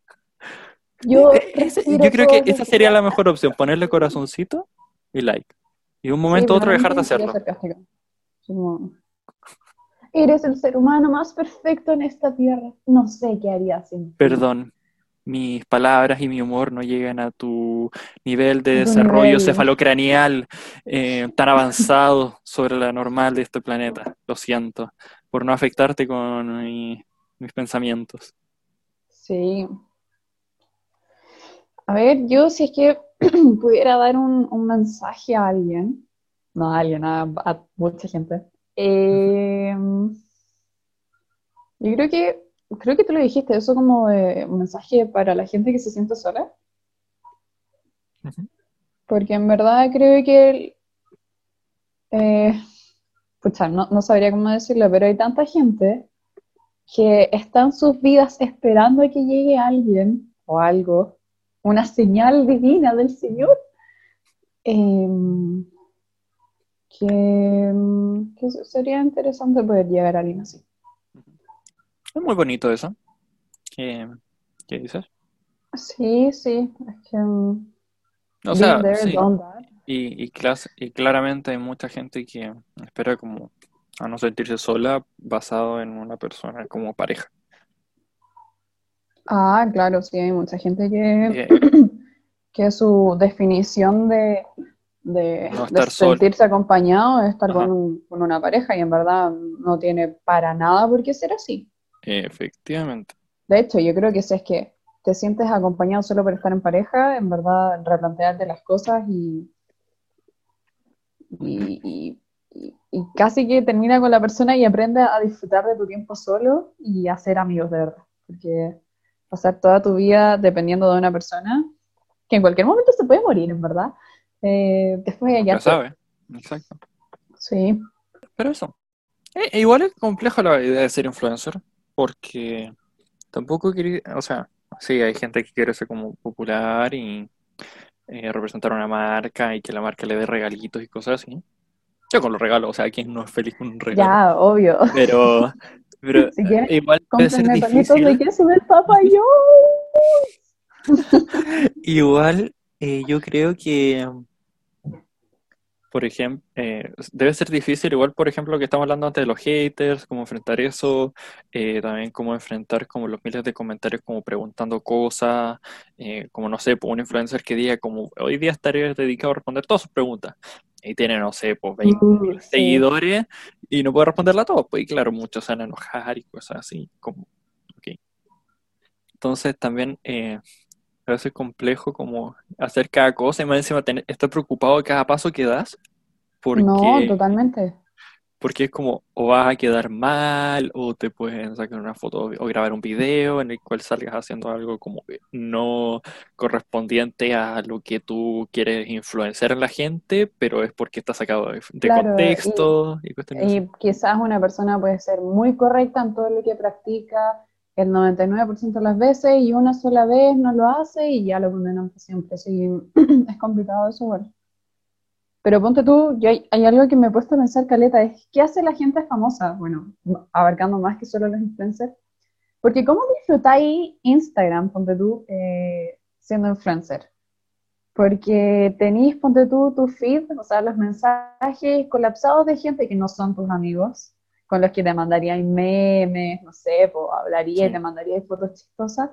[1.01, 4.67] Yo, Eh, respiro yo creo que esa sería la mejor opción, ponerle corazoncito
[5.13, 5.47] y like.
[6.01, 7.33] Y un momento Sí, otro dejar de hacerlo.
[8.47, 8.91] como,
[10.13, 12.71] Eres el ser humano más perfecto en esta tierra.
[12.85, 14.13] No sé qué haría sin.
[14.13, 14.71] Perdón,
[15.25, 17.89] mis palabras y mi humor no llegan a tu
[18.23, 19.39] nivel de desarrollo nivel.
[19.39, 20.47] cefalocraneal
[20.85, 24.15] eh, tan avanzado sobre la normal de este planeta.
[24.27, 24.91] Lo siento
[25.29, 27.03] por no afectarte con mi-
[27.39, 28.33] mis pensamientos.
[29.09, 29.67] Sí.
[31.87, 32.97] A ver, yo si es que
[33.61, 36.07] pudiera dar un, un mensaje a alguien,
[36.53, 38.41] no a alguien, a, a mucha gente,
[38.75, 39.75] eh,
[41.79, 42.44] yo creo que,
[42.77, 45.91] creo que tú lo dijiste, eso como de un mensaje para la gente que se
[45.91, 46.51] siente sola,
[49.07, 50.77] porque en verdad creo que,
[52.11, 52.53] eh,
[53.41, 56.09] pucha, no, no sabría cómo decirlo, pero hay tanta gente
[56.93, 61.17] que está en sus vidas esperando a que llegue alguien o algo,
[61.63, 63.57] una señal divina del Señor,
[64.63, 65.65] em,
[66.89, 67.73] que,
[68.37, 70.63] que sería interesante poder llegar a alguien así.
[72.15, 72.95] Es muy bonito eso.
[73.71, 74.07] ¿Qué,
[74.67, 75.05] qué dices?
[75.77, 77.71] Sí, sí, es que em,
[78.47, 79.27] O sea, there, sí.
[79.85, 82.53] Y, y, clas- y claramente hay mucha gente que
[82.85, 83.51] espera como
[83.99, 87.31] a no sentirse sola basado en una persona como pareja.
[89.27, 91.41] Ah, claro, sí, hay mucha gente que,
[92.53, 94.45] que su definición de,
[95.03, 99.79] de, No sentirse acompañado es estar con, un- con una pareja y en verdad no
[99.79, 101.69] tiene para nada por qué ser así.
[102.05, 103.15] Efectivamente.
[103.47, 106.61] De hecho, yo creo que si es que te sientes acompañado solo por estar en
[106.61, 109.51] pareja, en verdad replantearte las cosas y,
[111.41, 112.19] y, y-
[113.15, 117.07] casi que termina con la persona y aprende a disfrutar de tu tiempo solo y
[117.07, 118.03] a ser amigos de verdad.
[118.25, 118.77] Porque
[119.27, 121.65] pasar toda tu vida dependiendo de una persona,
[122.29, 123.93] que en cualquier momento se puede morir, en verdad.
[124.41, 125.93] Eh, después de Nunca ya sabe.
[126.33, 126.77] Exacto.
[127.37, 127.79] Sí,
[128.35, 128.75] Pero eso.
[129.35, 131.53] Eh, igual es compleja la idea de ser influencer,
[131.95, 132.71] porque
[133.31, 134.47] tampoco quiere, o sea,
[134.79, 137.27] sí, hay gente que quiere ser como popular y
[138.07, 141.41] eh, representar una marca y que la marca le dé regalitos y cosas así.
[142.13, 144.09] Yo con los regalos, o sea, ¿quién no es feliz con un regalo?
[144.09, 144.77] ya, obvio.
[144.93, 145.53] Pero,
[145.99, 147.45] pero Si quieren, eh, igual debe ser
[148.45, 149.21] del Papa yo.
[151.81, 154.07] Igual, eh, yo creo que
[155.95, 159.27] por ejemplo, eh, debe ser difícil, igual, por ejemplo, lo que estamos hablando antes de
[159.27, 161.13] los haters, cómo enfrentar eso,
[161.53, 165.57] eh, también cómo enfrentar como los miles de comentarios como preguntando cosas,
[165.97, 169.35] eh, como no sé, pues, un influencer que diga como hoy día estaré dedicado a
[169.35, 170.35] responder todas sus preguntas.
[170.83, 172.47] Y tiene, no sé, pues 20 Uh, sí.
[172.49, 173.23] seguidores
[173.69, 176.23] y no puede responderla a todos, pues y claro, muchos se van a enojar y
[176.23, 177.25] cosas así, como.
[179.13, 179.97] Entonces también
[181.05, 184.83] a veces es complejo como hacer cada cosa y más encima tener, estar preocupado de
[184.83, 185.77] cada paso que das,
[186.41, 187.73] porque, No, totalmente.
[188.39, 192.45] porque es como o vas a quedar mal o te pueden sacar una foto o
[192.45, 196.01] grabar un video en el cual salgas haciendo algo como que no
[196.35, 201.51] correspondiente a lo que tú quieres influenciar en la gente, pero es porque está sacado
[201.51, 203.13] de, Claro, contexto y
[203.43, 203.57] así.
[203.57, 208.79] Y quizás una persona puede ser muy correcta en todo lo que practica el 99%
[208.79, 211.99] de las veces y una sola vez no lo hace y ya lo condenan por
[211.99, 212.37] siempre.
[212.37, 212.69] Sí,
[213.29, 214.31] es complicado eso, bueno.
[215.41, 218.27] Pero ponte tú, yo hay, hay algo que me he puesto a pensar, Caleta, es
[218.31, 219.51] ¿qué hace la gente famosa?
[219.53, 219.93] Bueno,
[220.31, 221.93] abarcando más que solo los influencers.
[222.61, 227.11] Porque ¿cómo disfrutáis Instagram, ponte tú, eh, siendo influencer?
[227.93, 233.07] Porque tenéis, ponte tú, tu feed, o sea, los mensajes colapsados de gente que no
[233.07, 234.14] son tus amigos,
[234.47, 237.73] con los que te mandarían memes, no sé, pues hablaría y Sí.
[237.73, 239.09] te mandaría fotos chistosas.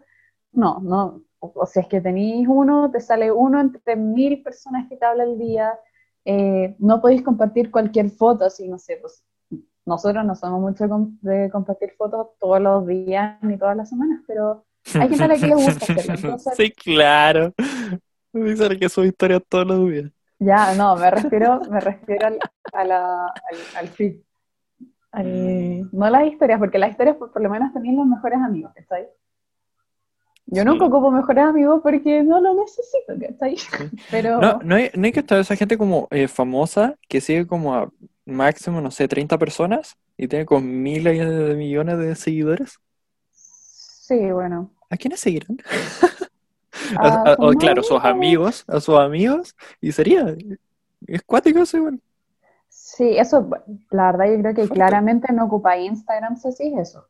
[0.53, 1.23] No, no.
[1.41, 5.05] O, o si es que tenéis uno, te sale uno entre mil personas que te
[5.07, 5.79] habla al día.
[6.25, 9.25] Eh, no podéis compartir cualquier foto, así, no sé, pues
[9.85, 10.87] nosotros no somos mucho
[11.23, 14.65] de compartir fotos todos los días ni todas las semanas, pero
[14.95, 16.15] hay gente a la que le gusta hacerlo.
[16.15, 17.53] Entonces, Sí, claro.
[18.33, 20.11] Me dicen que sube historias todos los días.
[20.39, 22.39] Ya, no, me refiero, me refiero al,
[22.73, 24.17] a la- al, al feed.
[25.13, 28.73] Al- no las historias, porque las historias por, por lo menos tenían los mejores amigos,
[28.75, 29.07] ¿cachai?
[30.47, 30.65] Yo Sí.
[30.65, 33.57] nunca ocupo mejores amigos porque no lo necesito, ¿cachai?
[34.11, 37.47] Pero No, no hay, no hay que estar esa gente como eh, famosa que sigue
[37.47, 37.91] como a
[38.25, 42.79] máximo, no sé, 30 personas y tiene como miles de millones de seguidores.
[43.33, 44.71] sí, bueno.
[44.91, 45.57] ¿A quiénes seguirán?
[47.01, 50.35] A A- a- o, sus claro, a sus amigos, a sus amigos, y sería.
[51.07, 52.01] Es cuático eso, igual.
[52.95, 53.49] Sí, eso,
[53.91, 54.75] la verdad yo creo que Fuerte.
[54.75, 57.07] claramente no ocupa Instagram si así es eso.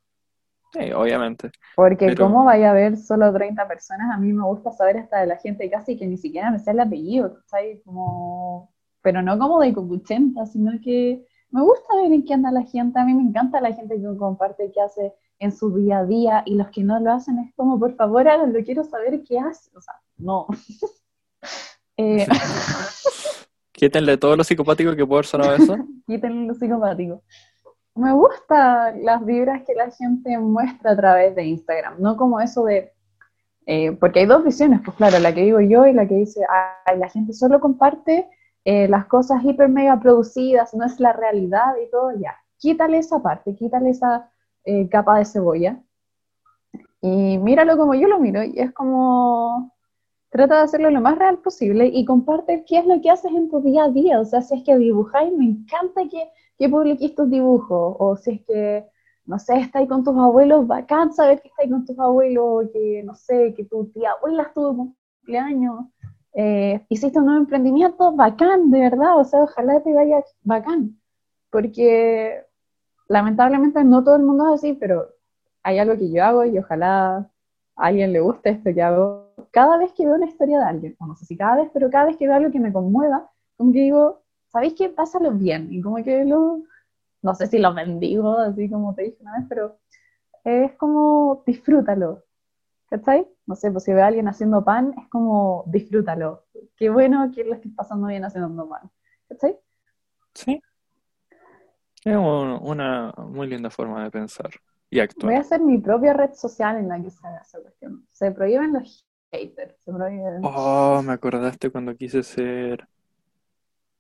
[0.73, 1.51] Sí, obviamente.
[1.75, 5.19] Porque Pero- cómo vaya a haber solo 30 personas, a mí me gusta saber hasta
[5.21, 7.83] de la gente casi que ni siquiera me sé el apellido, ¿cachai?
[7.85, 8.71] Como,
[9.03, 13.01] pero no como de copuchenta, sino que me gusta ver en qué anda la gente,
[13.01, 16.43] a mí me encanta la gente que comparte qué hace en su día a día
[16.47, 19.69] y los que no lo hacen es como, por favor, háganlo, quiero saber qué hace,
[19.77, 20.47] o sea, no.
[21.99, 22.27] Eh,
[23.83, 25.77] Quítenle todo lo psicopático que puede haber sonado eso.
[26.07, 27.25] quítenle lo psicopático.
[27.97, 32.63] Me gustan las vibras que la gente muestra a través de Instagram, no como eso
[32.63, 32.93] de,
[33.67, 36.47] eh, porque hay dos visiones, pues claro, la que digo yo y la que dice,
[36.87, 38.29] ay, la gente solo comparte
[38.65, 43.21] eh, las cosas hiper mega producidas, no es la realidad y todo, ya, quítale esa
[43.21, 44.31] parte, quítale esa
[44.63, 45.83] eh, capa de cebolla
[47.01, 49.75] y míralo como yo lo miro y es como,
[50.33, 53.51] trata de hacerlo lo más real posible y comparte qué es lo que haces en
[53.51, 57.31] tu día a día, o sea, si es que dibujáis, me encanta que, que tus
[57.31, 58.87] dibujos, o si es que,
[59.27, 63.15] no sé, estáis con tus abuelos, bacán saber que estáis con tus abuelos, que, no
[63.15, 64.75] sé, que tu tía abuela estuvo
[65.21, 65.85] cumpleaños,
[66.35, 70.99] eh, hiciste un nuevo emprendimiento, bacán, de verdad, o sea, ojalá te vaya bacán,
[71.51, 72.43] porque
[73.07, 75.09] lamentablemente no todo el mundo es así, pero
[75.63, 77.29] hay algo que yo hago y ojalá a
[77.77, 79.32] alguien le guste esto que hago.
[79.51, 81.91] Cada vez que veo una historia de alguien, o no sé si cada vez, pero
[81.91, 84.89] cada vez que veo algo que me conmueva, como que digo, ¿sabéis qué?
[84.89, 85.69] Pásalo bien.
[85.73, 86.63] Y como que lo,
[87.23, 89.79] no sé si lo bendigo, así como te dije una vez, pero
[90.45, 92.25] es como disfrútalo.
[92.91, 93.27] ¿Cachai?
[93.47, 96.45] No sé, pues si veo a alguien haciendo pan, es como disfrútalo.
[96.77, 98.91] Qué bueno que lo estés pasando bien haciendo pan.
[99.29, 99.59] ¿Cachai?
[100.35, 100.61] Sí.
[102.05, 104.51] Es un- una muy linda forma de pensar
[104.91, 105.41] y Voy a actuar.
[105.41, 108.07] hacer mi propia red social en la que se haga esa cuestión.
[108.11, 109.07] Se prohíben los
[110.43, 112.87] Oh, me acordaste cuando quise ser.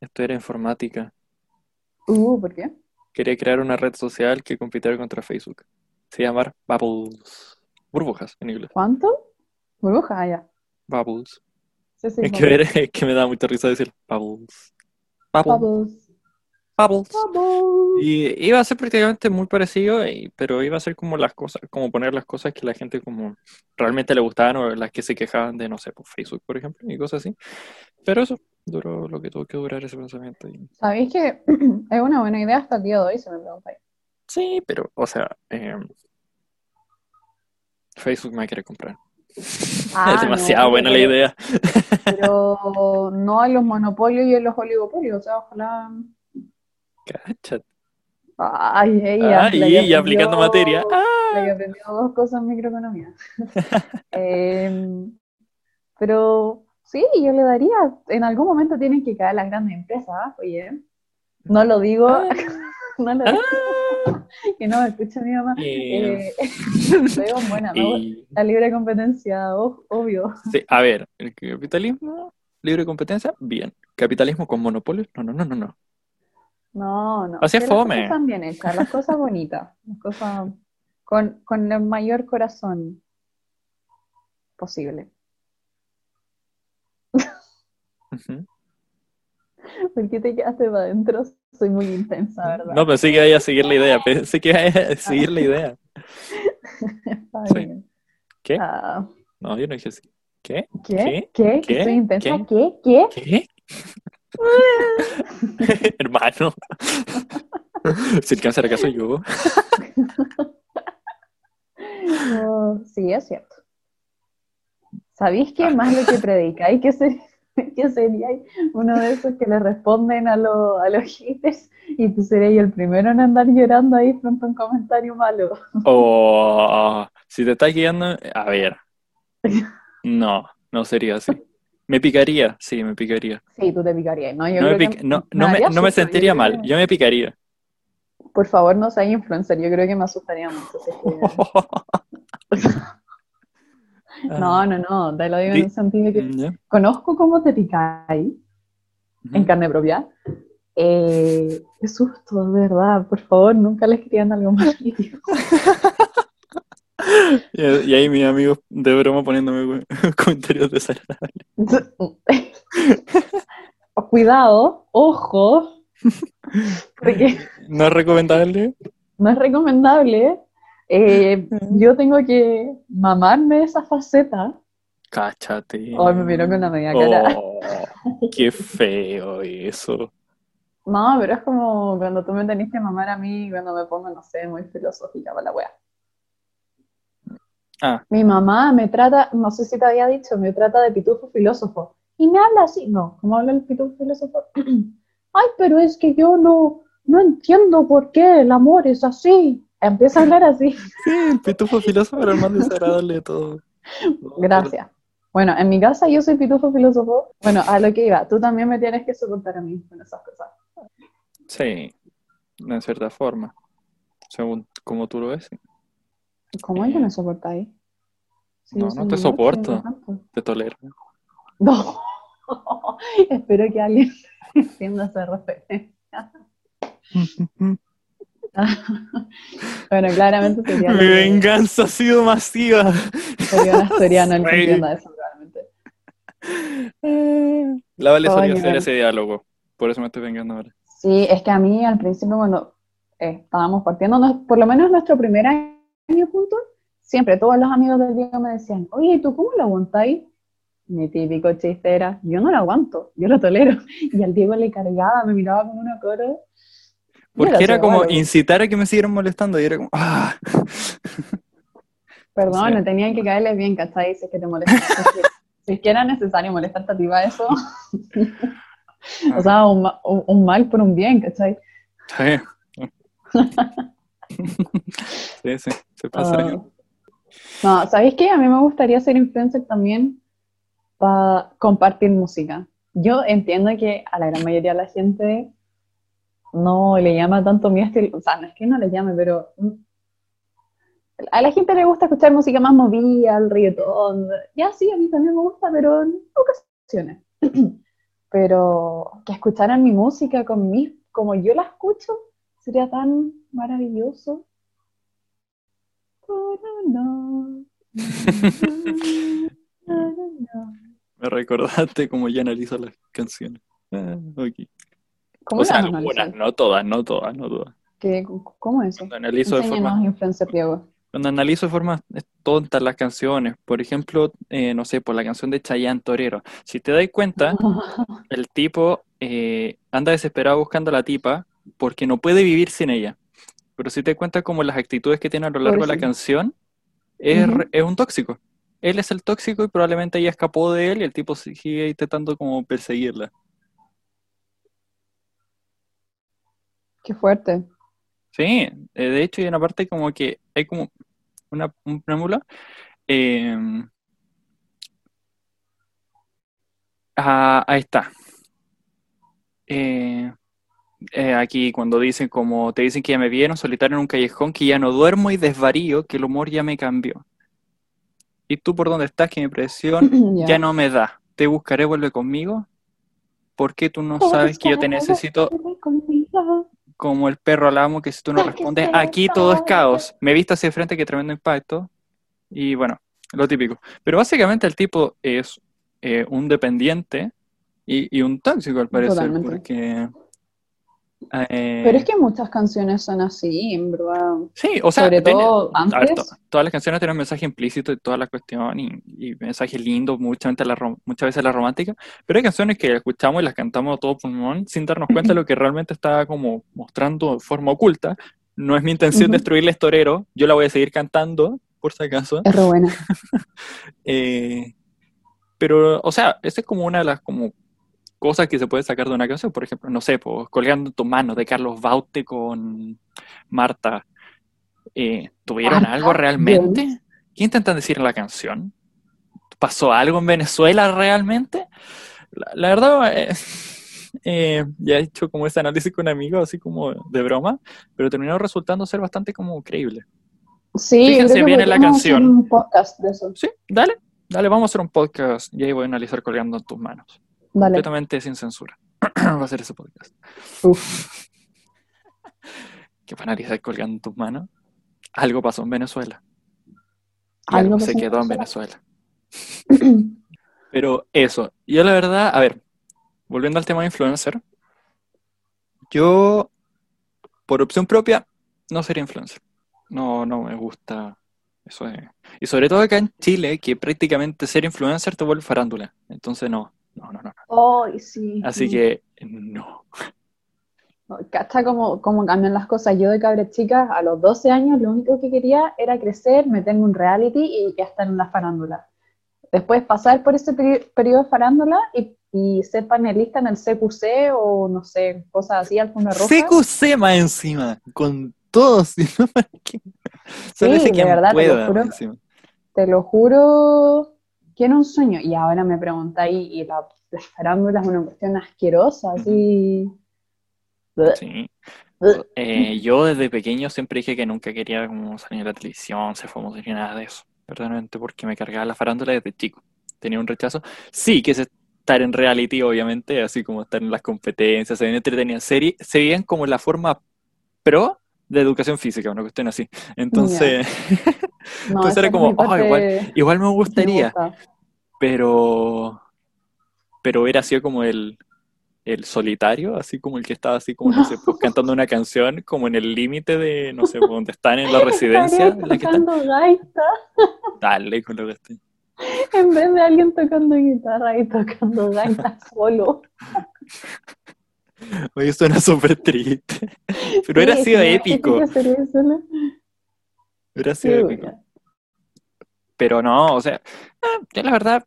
[0.00, 1.12] Esto era informática.
[2.08, 2.70] Uh, ¿por qué?
[3.12, 5.62] Quería crear una red social que compitiera contra Facebook.
[6.10, 7.58] Se llama Bubbles.
[7.90, 8.70] Burbujas en inglés.
[8.72, 9.32] ¿Cuánto?
[9.80, 10.48] Burbuja, ah, ya.
[10.88, 11.40] Bubbles.
[11.96, 14.74] Sí, sí, Es que, ver- es que me da mucha risa decir Bubbles.
[15.32, 15.52] Bubble.
[15.52, 16.01] Bubbles.
[16.76, 17.08] Bubbles.
[17.12, 18.04] Bubbles.
[18.04, 21.62] Y iba a ser prácticamente muy parecido, y- pero iba a ser como las cosas,
[21.70, 23.36] como poner las cosas que la gente como
[23.76, 26.90] realmente le gustaban o las que se quejaban de, no sé, por Facebook, por ejemplo,
[26.90, 27.36] y cosas así.
[28.04, 30.48] Pero eso duró lo que tuvo que durar ese pensamiento.
[30.48, 31.42] y- ¿Sabéis que
[31.90, 33.78] es una buena idea hasta el día de hoy, se me preguntáis?
[34.26, 35.76] Sí, pero, o sea, eh,
[37.96, 38.96] Facebook me quiere comprar.
[39.94, 41.34] Ah, es demasiado no, buena la pero- idea.
[42.06, 45.18] Pero no en los monopolios y en los oligopolios.
[45.18, 45.90] O sea, ojalá.
[47.12, 47.64] Cáchate.
[48.38, 49.98] Ay, ella.
[49.98, 50.82] Aplicando materia.
[50.90, 51.02] Ah.
[51.34, 53.12] La que aprendió dos cosas en microeconomía.
[54.10, 55.12] Em,
[55.98, 57.76] pero sí, yo le daría.
[58.08, 60.08] En algún momento tienen que caer las grandes empresas.
[60.10, 60.34] ¿ah?
[60.38, 60.80] Oye,
[61.44, 62.08] no lo digo.
[62.08, 62.28] Ah.
[62.98, 64.26] No lo digo.
[64.58, 65.54] Que no me escucha mi mamá.
[65.58, 66.34] Eh, Eh,
[66.90, 67.96] lo digo en buena, ¿no?
[67.96, 70.34] y- La libre competencia, obvio.
[70.52, 73.72] sí, a ver, el capitalismo, libre competencia, bien.
[73.96, 75.76] Capitalismo con monopolios, no, no, no, no, no.
[76.72, 77.38] No, no.
[77.42, 77.94] Así es que las fome.
[77.94, 80.48] cosas están bien hechas, las cosas bonitas, las cosas
[81.04, 83.02] con, con el mayor corazón
[84.56, 85.10] posible.
[89.94, 91.24] ¿Por qué te quedaste para adentro?
[91.52, 92.74] Soy muy intensa, ¿verdad?
[92.74, 95.76] No, pensé que vaya a seguir la idea, pensé que vaya a seguir la idea.
[97.06, 97.88] Está bien.
[98.42, 98.56] ¿Qué?
[98.60, 99.06] Ah,
[99.40, 100.00] No, yo no dije así.
[100.42, 100.68] ¿Qué?
[100.84, 101.30] ¿Qué?
[101.32, 101.60] ¿Qué?
[101.60, 101.84] ¿Que ¿Qué?
[101.84, 102.38] soy intensa?
[102.48, 102.74] ¿Qué?
[102.82, 103.06] ¿Qué?
[103.14, 103.46] ¿Qué?
[105.58, 105.94] ¿Qué?
[105.98, 106.52] Hermano.
[108.22, 109.20] Si el cáncer acaso yo.
[112.44, 113.56] Oh, sí, es cierto.
[115.14, 116.80] ¿Sabéis qué más lo que predicáis?
[116.80, 117.12] Que, ser,
[117.76, 118.28] que sería
[118.72, 122.72] uno de esos que le responden a, lo- a los haters y tú serías el
[122.72, 125.58] primero en andar llorando ahí frente a un comentario malo.
[125.84, 128.76] O si te estás guiando, a ver.
[130.04, 131.32] No, no sería así.
[131.86, 133.42] Me picaría, sí, me picaría.
[133.58, 134.48] Sí, tú te picarías, ¿no?
[134.48, 136.86] Yo No me, que no, no me, no me yo sentiría mal, que- yo me
[136.88, 137.34] picaría.
[138.32, 140.78] Por favor, no seas influencer, yo creo que me asustaría mucho.
[140.84, 141.10] si es que-
[144.38, 148.32] No, no, no, te lo digo en el sentido que Mm, conozco cómo te picáis
[149.24, 149.46] en Ujú.
[149.46, 150.06] carne propia.
[150.76, 153.06] Eh, qué susto, de verdad.
[153.08, 154.72] Por favor, nunca le escriban algo malo.
[157.52, 159.84] Y, y ahí mis amigos de broma poniéndome
[160.16, 161.46] comentarios desagradables.
[164.10, 165.84] Cuidado, ojo,
[166.98, 167.38] porque
[167.68, 168.74] ¿No es recomendable?
[169.18, 170.40] no es recomendable.
[170.88, 174.52] Eh, yo tengo que mamarme esa faceta.
[175.10, 175.94] Cáchate.
[175.98, 177.34] Ay, me miró con la media cara.
[177.36, 177.60] Oh,
[178.30, 180.12] qué feo eso.
[180.84, 184.10] No, pero es como cuando tú me tenés que mamar a mí cuando me pongo,
[184.10, 185.70] no sé, muy filosófica para la wea.
[187.84, 188.04] Ah.
[188.10, 191.96] Mi mamá me trata, no sé si te había dicho, me trata de pitufo filósofo.
[192.16, 194.44] Y me habla así, no, ¿cómo habla el pitufo filósofo?
[194.54, 199.66] Ay, pero es que yo no, no entiendo por qué el amor es así.
[199.80, 200.72] Empieza a hablar así.
[201.04, 203.58] Sí, el pitufo filósofo era el más desagradable de todo.
[204.38, 204.88] Gracias.
[205.32, 207.34] Bueno, en mi casa yo soy pitufo filósofo.
[207.42, 210.22] Bueno, a lo que iba, tú también me tienes que soportar a mí con esas
[210.22, 210.48] cosas.
[211.48, 211.92] Sí,
[212.58, 213.52] de cierta forma.
[214.28, 215.58] Según como tú lo ves, sí.
[216.60, 217.68] ¿Cómo es que me soportáis?
[218.64, 219.82] Si No, no te soporto.
[220.32, 220.76] te tolero.
[221.58, 221.98] No.
[223.30, 224.12] Espero que alguien
[224.54, 226.32] entienda esa referencia.
[229.88, 232.92] Bueno, claramente sería, Mi venganza ha sido masiva.
[233.38, 234.60] sería un asturiano el que Ay.
[234.60, 235.60] entienda eso, probablemente.
[237.96, 239.46] La Vale solía hacer ese diálogo.
[239.78, 240.68] Por eso me estoy vengando ahora.
[240.98, 242.74] Sí, es que a mí al principio cuando
[243.18, 245.71] eh, estábamos partiendo, por lo menos nuestro primer año
[246.30, 246.58] juntos,
[247.00, 250.22] siempre todos los amigos del Diego me decían, oye, ¿tú cómo lo aguantáis?
[250.86, 253.78] Mi típico chiste era, yo no lo aguanto, yo lo tolero.
[254.00, 256.24] Y al Diego le cargaba, me miraba con una cara.
[257.34, 260.34] Porque era como incitar a que me siguieran molestando y era como, ah.
[262.34, 262.74] Perdón, Sí.
[262.74, 264.14] no tenían que caerles bien, ¿cachai?
[264.14, 264.78] Si es que te molestan.
[265.64, 267.46] Si es que- era necesario molestarte a ti para eso,
[269.36, 271.58] o sea, un- un mal por un bien, ¿cachai?
[272.16, 272.88] Sí.
[275.42, 276.62] sí, sí, se hacer Ah.
[277.62, 278.28] No, ¿sabéis qué?
[278.28, 280.20] A mí me gustaría ser influencer también
[280.98, 282.66] para compartir música.
[282.92, 285.52] Yo entiendo que a la gran mayoría de la gente
[286.52, 289.48] no le llama tanto mi estilo, o sea, no es que no le llame, pero
[289.56, 289.70] mm,
[291.30, 294.28] a la gente le gusta escuchar música más movida, el reggaetón.
[294.54, 297.22] Ya sí, a mí también me gusta, pero en ocasiones.
[298.30, 302.14] Pero que escucharan mi música con mi, como yo la escucho,
[302.60, 304.46] sería tan maravilloso.
[311.16, 313.60] Me recordaste como ya analizo las canciones.
[313.92, 314.16] Ah.
[315.44, 317.74] ¿Cómo O sea, algunas, no todas, no todas, no todas.
[317.98, 318.24] ¿Qué-
[318.58, 318.98] ¿Cómo es eso?
[319.00, 320.02] Cuando analizo de forma,
[321.10, 322.00] cuando analizo de forma
[322.42, 326.80] tontas las canciones, por ejemplo, eh, no sé, por la canción de Chayanne Torero, si
[326.80, 327.54] te das cuenta,
[328.30, 331.46] el tipo eh, anda desesperado buscando a la tipa
[331.76, 333.16] porque no puede vivir sin ella.
[333.76, 336.54] Pero si te cuenta como las actitudes que tiene a lo largo de la canción,
[337.18, 338.38] es, es un tóxico.
[338.80, 342.36] él es el tóxico y probablemente ella escapó de él y el tipo sigue intentando
[342.36, 343.32] como perseguirla.
[347.04, 347.64] Qué fuerte.
[348.32, 350.90] Sí, eh, de hecho hay una parte como que hay como
[351.50, 352.40] una, un preámbulo.
[353.06, 353.88] em,
[357.16, 358.10] ah, ahí está.
[359.66, 360.32] Eh,
[361.12, 364.52] eh, aquí cuando dicen como te dicen que ya me vieron solitario en un callejón,
[364.52, 367.24] que ya no duermo y desvarío, que el humor ya me cambió.
[368.48, 369.30] ¿Y tú por dónde estás?
[369.30, 370.46] Que mi presión Ya.
[370.46, 371.20] ya no me da.
[371.34, 372.66] Te buscaré, vuelve conmigo.
[373.56, 375.50] ¿Por qué tú no sabes que yo te necesito
[376.96, 380.14] como el perro al amo, que si tú no respondes, aquí todo es caos.
[380.20, 381.90] Me viste hacia el frente, que tremendo impacto.
[382.48, 382.96] Y bueno,
[383.32, 383.80] lo típico.
[384.04, 385.60] Pero básicamente el tipo es
[386.00, 387.32] eh, un dependiente
[387.86, 389.48] y, y un tóxico al parecer, Totalmente.
[389.48, 390.08] porque...
[391.48, 394.34] eh, Pero es que muchas canciones son así, en verdad.
[394.54, 396.14] Sí, o sea, Sobre todo a ver, antes.
[396.14, 400.18] to- todas las canciones tienen mensaje implícito y toda la cuestión y, y mensaje lindo,
[400.18, 401.94] muchas veces, la, rom- muchas veces la romántica,
[402.26, 405.34] pero hay canciones que escuchamos y las cantamos a todo pulmón sin darnos cuenta de
[405.40, 408.16] lo que realmente está como mostrando de forma oculta.
[408.54, 409.32] No es mi intención Ujú.
[409.32, 412.42] destruirles torero, yo la voy a seguir cantando, por si acaso.
[412.44, 412.88] Es re buena.
[414.04, 414.74] Eh,
[415.58, 417.52] pero, o sea, esa es como una de las como
[418.22, 419.50] cosas que se puede sacar de una canción.
[419.50, 422.96] Por ejemplo, no sé, pues, Colgando tu mano de Carlos Baute con
[423.50, 424.06] Marta.
[424.94, 427.00] Eh, ¿tuvieron Marta algo realmente?
[427.34, 428.72] ¿Qué intentan decir en la canción?
[429.58, 431.66] ¿Pasó algo en Venezuela realmente?
[432.30, 433.34] La, la verdad, eh,
[434.24, 437.58] eh, ya he hecho como ese análisis con amigos, así como de broma,
[437.96, 440.04] pero terminó resultando ser bastante como creíble.
[440.76, 442.28] Sí, Fíjense bien en la hacer canción.
[442.28, 443.32] un podcast de eso.
[443.34, 443.96] Sí, dale,
[444.28, 447.20] dale, vamos a hacer un podcast y ahí voy a analizar colgando en tus manos.
[447.52, 447.74] Dale.
[447.74, 448.78] Completamente sin censura.
[449.16, 450.14] Va a ser ese podcast.
[450.62, 451.18] Uf.
[453.04, 454.48] Que analizar colgando tus manos.
[455.12, 456.22] Algo pasó en Venezuela.
[456.66, 456.74] Y
[457.56, 458.80] Algo algo se quedó en Venezuela.
[460.70, 462.62] Pero eso, yo la verdad, a ver,
[463.28, 464.40] volviendo al tema de influencer,
[465.90, 466.50] yo,
[467.44, 468.26] por opción propia,
[468.70, 469.42] no sería influencer.
[469.90, 471.18] No, no me gusta
[471.66, 472.08] eso de...
[472.40, 475.94] Y sobre todo acá en Chile, que prácticamente ser influencer te vuelve farándula.
[476.08, 477.31] Entonces no, no, no, no.
[477.98, 478.42] Sí.
[478.44, 479.84] Así que no.
[481.30, 482.98] Cacha como, como cambian las cosas.
[482.98, 486.80] Yo de cabra chica, a los 12 años, lo único que quería era crecer, meterme
[486.84, 488.86] un reality y ya estar en la farándula.
[489.50, 494.32] Después pasar por ese peri- periodo de farándula y, y ser panelista en el CQC
[494.34, 496.28] o no sé, cosas así, alfombra roja.
[496.28, 498.94] CQC más encima, con todos,
[500.54, 501.82] Sí, de verdad, te lo juro.
[501.82, 502.16] encima.
[502.74, 504.14] Te lo juro
[504.56, 505.20] que era un sueño.
[505.20, 506.86] Y ahora me preguntáis, y la
[507.20, 509.90] farándula es una cuestión asquerosa, así.
[511.16, 511.48] Sí.
[512.34, 516.28] Eh, yo desde pequeño siempre dije que nunca quería como salir a la televisión, ser
[516.28, 517.22] famoso ni nada de eso.
[517.46, 519.62] Verdaderamente porque me cargaba la farándula desde chico.
[519.98, 520.62] Tenía un rechazo.
[520.90, 524.94] Sí, que es estar en reality, obviamente, así como estar en las competencias, se ven
[524.96, 525.44] entretenidas.
[525.44, 527.00] Serie, se veían como la forma
[527.62, 527.98] pro
[528.28, 529.68] de educación física, una cuestión así.
[529.96, 530.66] Entonces,
[531.68, 534.34] No, Entonces era como, "Oh, igual- igual me me gustaría, gusta.
[534.98, 536.00] pero,
[537.02, 538.16] pero hubiera sido como el,
[538.84, 542.40] el solitario, así como el que estaba así como, no sé, pues, cantando una canción
[542.42, 545.76] como en el límite de, no sé, pues, donde están en la residencia, en la
[545.78, 546.04] que están.
[546.04, 546.82] tocando gaita
[547.60, 548.60] Dale con lo que estoy.
[549.32, 553.02] en vez de alguien tocando guitarra y tocando gaita solo.
[555.14, 556.68] Oye, suena súper triste.
[557.26, 558.30] Pero Sí, sido sí, épico.
[560.54, 561.44] Hubiera sido Sí, épico.
[562.76, 564.84] Pero no, o sea, eh, yo la verdad,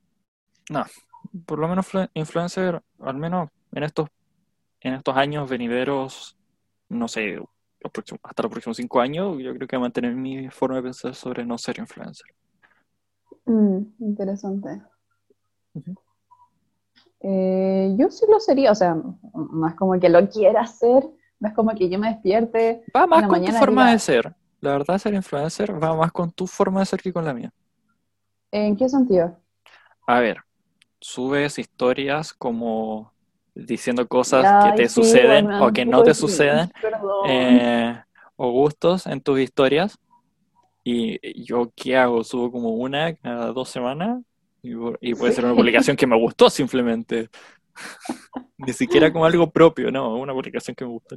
[0.70, 0.86] no.
[1.46, 4.10] Por lo menos flu- influencer, al menos en estos,
[4.82, 6.38] en estos años venideros,
[6.90, 10.16] no sé, los próximos- hasta los próximos cinco años, yo creo que voy a mantener
[10.16, 12.28] mi forma de pensar sobre no ser influencer.
[13.46, 14.82] Mm, interesante.
[17.22, 21.04] Eh, yo sí lo sería, o sea, no es como que lo quiera hacer,
[21.40, 22.84] no es como que yo me despierte.
[22.96, 24.36] Va más con tu forma diga- de ser.
[24.62, 27.52] La verdad, ser influencer va más con tu forma de ser que con la mía.
[28.52, 29.38] ¿En qué sentido?
[30.08, 30.38] A ver,
[31.00, 33.14] subes historias como
[33.54, 36.72] diciendo cosas Ay, que te sí, suceden bueno, o que no te suceden.
[37.28, 38.02] Eh,
[38.36, 39.98] o gustos en tus historias.
[40.84, 42.24] Y yo, ¿qué hago?
[42.24, 44.22] Subo como una cada dos semanas
[44.62, 45.36] y, pu- y puede Sí.
[45.38, 47.30] ser una publicación que me gustó simplemente.
[48.58, 51.16] Ni siquiera como algo propio, no, una publicación que me gustó.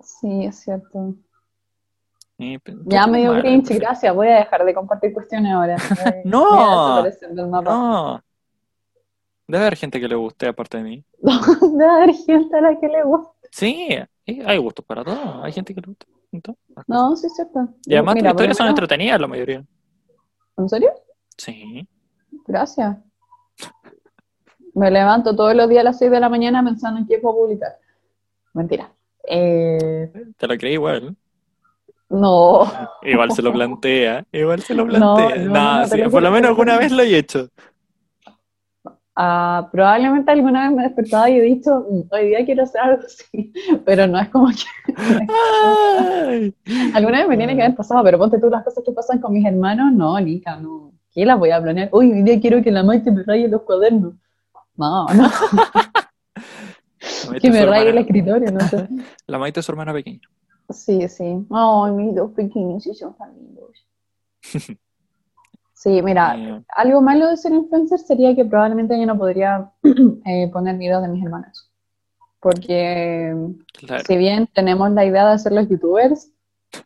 [0.00, 1.16] Sí, es cierto.
[2.36, 4.14] Ya me dio cringe, pues, gracias.
[4.14, 5.76] Voy a dejar de compartir cuestiones ahora.
[6.24, 7.02] No.
[7.02, 7.70] del mapa.
[7.70, 8.22] No.
[9.46, 11.04] Debe haber gente que le guste aparte de mí.
[11.18, 13.32] Debe haber gente a la que le gusta.
[13.50, 13.88] Sí,
[14.26, 15.44] hay gustos para todo.
[15.44, 16.06] Hay gente que le gusta.
[16.88, 17.68] No, sí es cierto.
[17.86, 19.64] Y además Mira, lo historias son entretenidas la mayoría.
[20.56, 20.90] ¿En serio?
[21.36, 21.86] Sí.
[22.46, 22.96] Gracias.
[24.74, 27.36] Me levanto todos los días a las 6 de la mañana pensando en qué puedo
[27.36, 27.78] publicar.
[28.54, 28.90] Mentira.
[29.28, 31.16] Eh, Te lo creí igual.
[32.08, 32.66] No.
[33.02, 34.24] Igual se lo plantea.
[34.32, 35.36] Igual se lo plantea.
[35.44, 37.48] no, No, sí, por lo menos alguna vez lo he hecho.
[39.16, 42.80] Ah, probablemente alguna vez me he despertado y he dicho, "Mm, hoy día quiero hacer
[42.80, 43.52] algo así,
[43.86, 44.64] pero no es como que
[46.94, 49.32] alguna vez me tiene que haber pasado, pero ponte tú las cosas que pasan con
[49.32, 50.92] mis hermanos, no, Nica, no.
[51.12, 51.90] ¿Qué las voy a planear?
[51.92, 54.14] Uy, hoy día quiero que la Maite me raye los cuadernos.
[54.76, 55.30] No, no,
[57.40, 58.88] que me raye el escritorio, no sé.
[59.28, 60.28] La Maite es su hermana pequeña.
[60.70, 61.46] Sí, sí.
[61.50, 63.86] Ay, mis dos pequeños, sí son tan lindos.
[65.84, 69.70] Sí, mira, Eh, algo malo de ser influencer sería que probablemente yo no podría
[70.24, 71.70] eh, poner videos de mis hermanos.
[72.40, 73.34] Porque
[73.80, 74.02] claro.
[74.06, 76.32] si bien tenemos la idea de hacer los youtubers,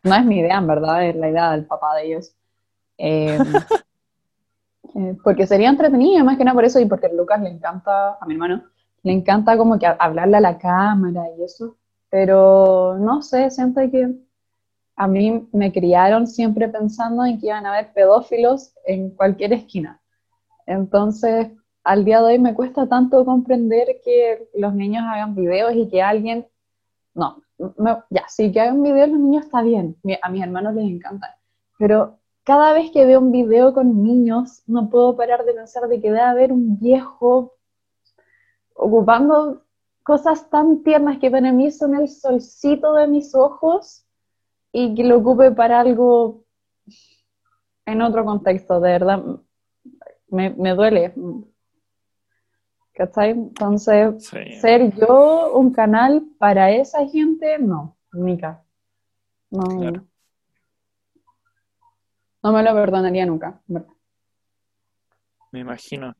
[0.03, 2.35] no es mi idea, en verdad, es la idea del papá de ellos.
[2.97, 3.39] Eh,
[4.95, 8.17] eh, porque sería entretenido, más que nada por eso, y porque a Lucas le encanta,
[8.19, 8.63] a mi hermano,
[9.03, 11.77] le encanta como que hablarle a la cámara y eso.
[12.09, 14.15] Pero no sé, siento que
[14.95, 20.01] a mí me criaron siempre pensando en que iban a haber pedófilos en cualquier esquina.
[20.65, 21.49] Entonces,
[21.83, 26.01] al día de hoy me cuesta tanto comprender que los niños hagan videos y que
[26.01, 26.47] alguien,
[27.13, 27.41] no,
[28.09, 31.31] ya, sí que hagan videos los niños está bien, a mis hermanos les encantan,
[31.77, 36.01] pero cada vez que veo un video con niños, no puedo parar de pensar de
[36.01, 37.53] que debe haber un viejo
[38.73, 39.63] ocupando
[40.03, 44.05] cosas tan tiernas que para mí son el solcito de mis ojos
[44.71, 46.43] y que lo ocupe para algo
[47.85, 49.23] en otro contexto, de verdad,
[50.29, 51.13] me, me duele.
[52.93, 53.31] ¿Cachai?
[53.31, 54.53] Entonces, Sí.
[54.59, 58.63] ser yo un canal para esa gente, no, Mica.
[59.51, 60.05] No, Claro.
[62.43, 63.61] no me lo perdonaría nunca.
[63.67, 63.89] verdad.
[65.51, 66.13] Me imagino.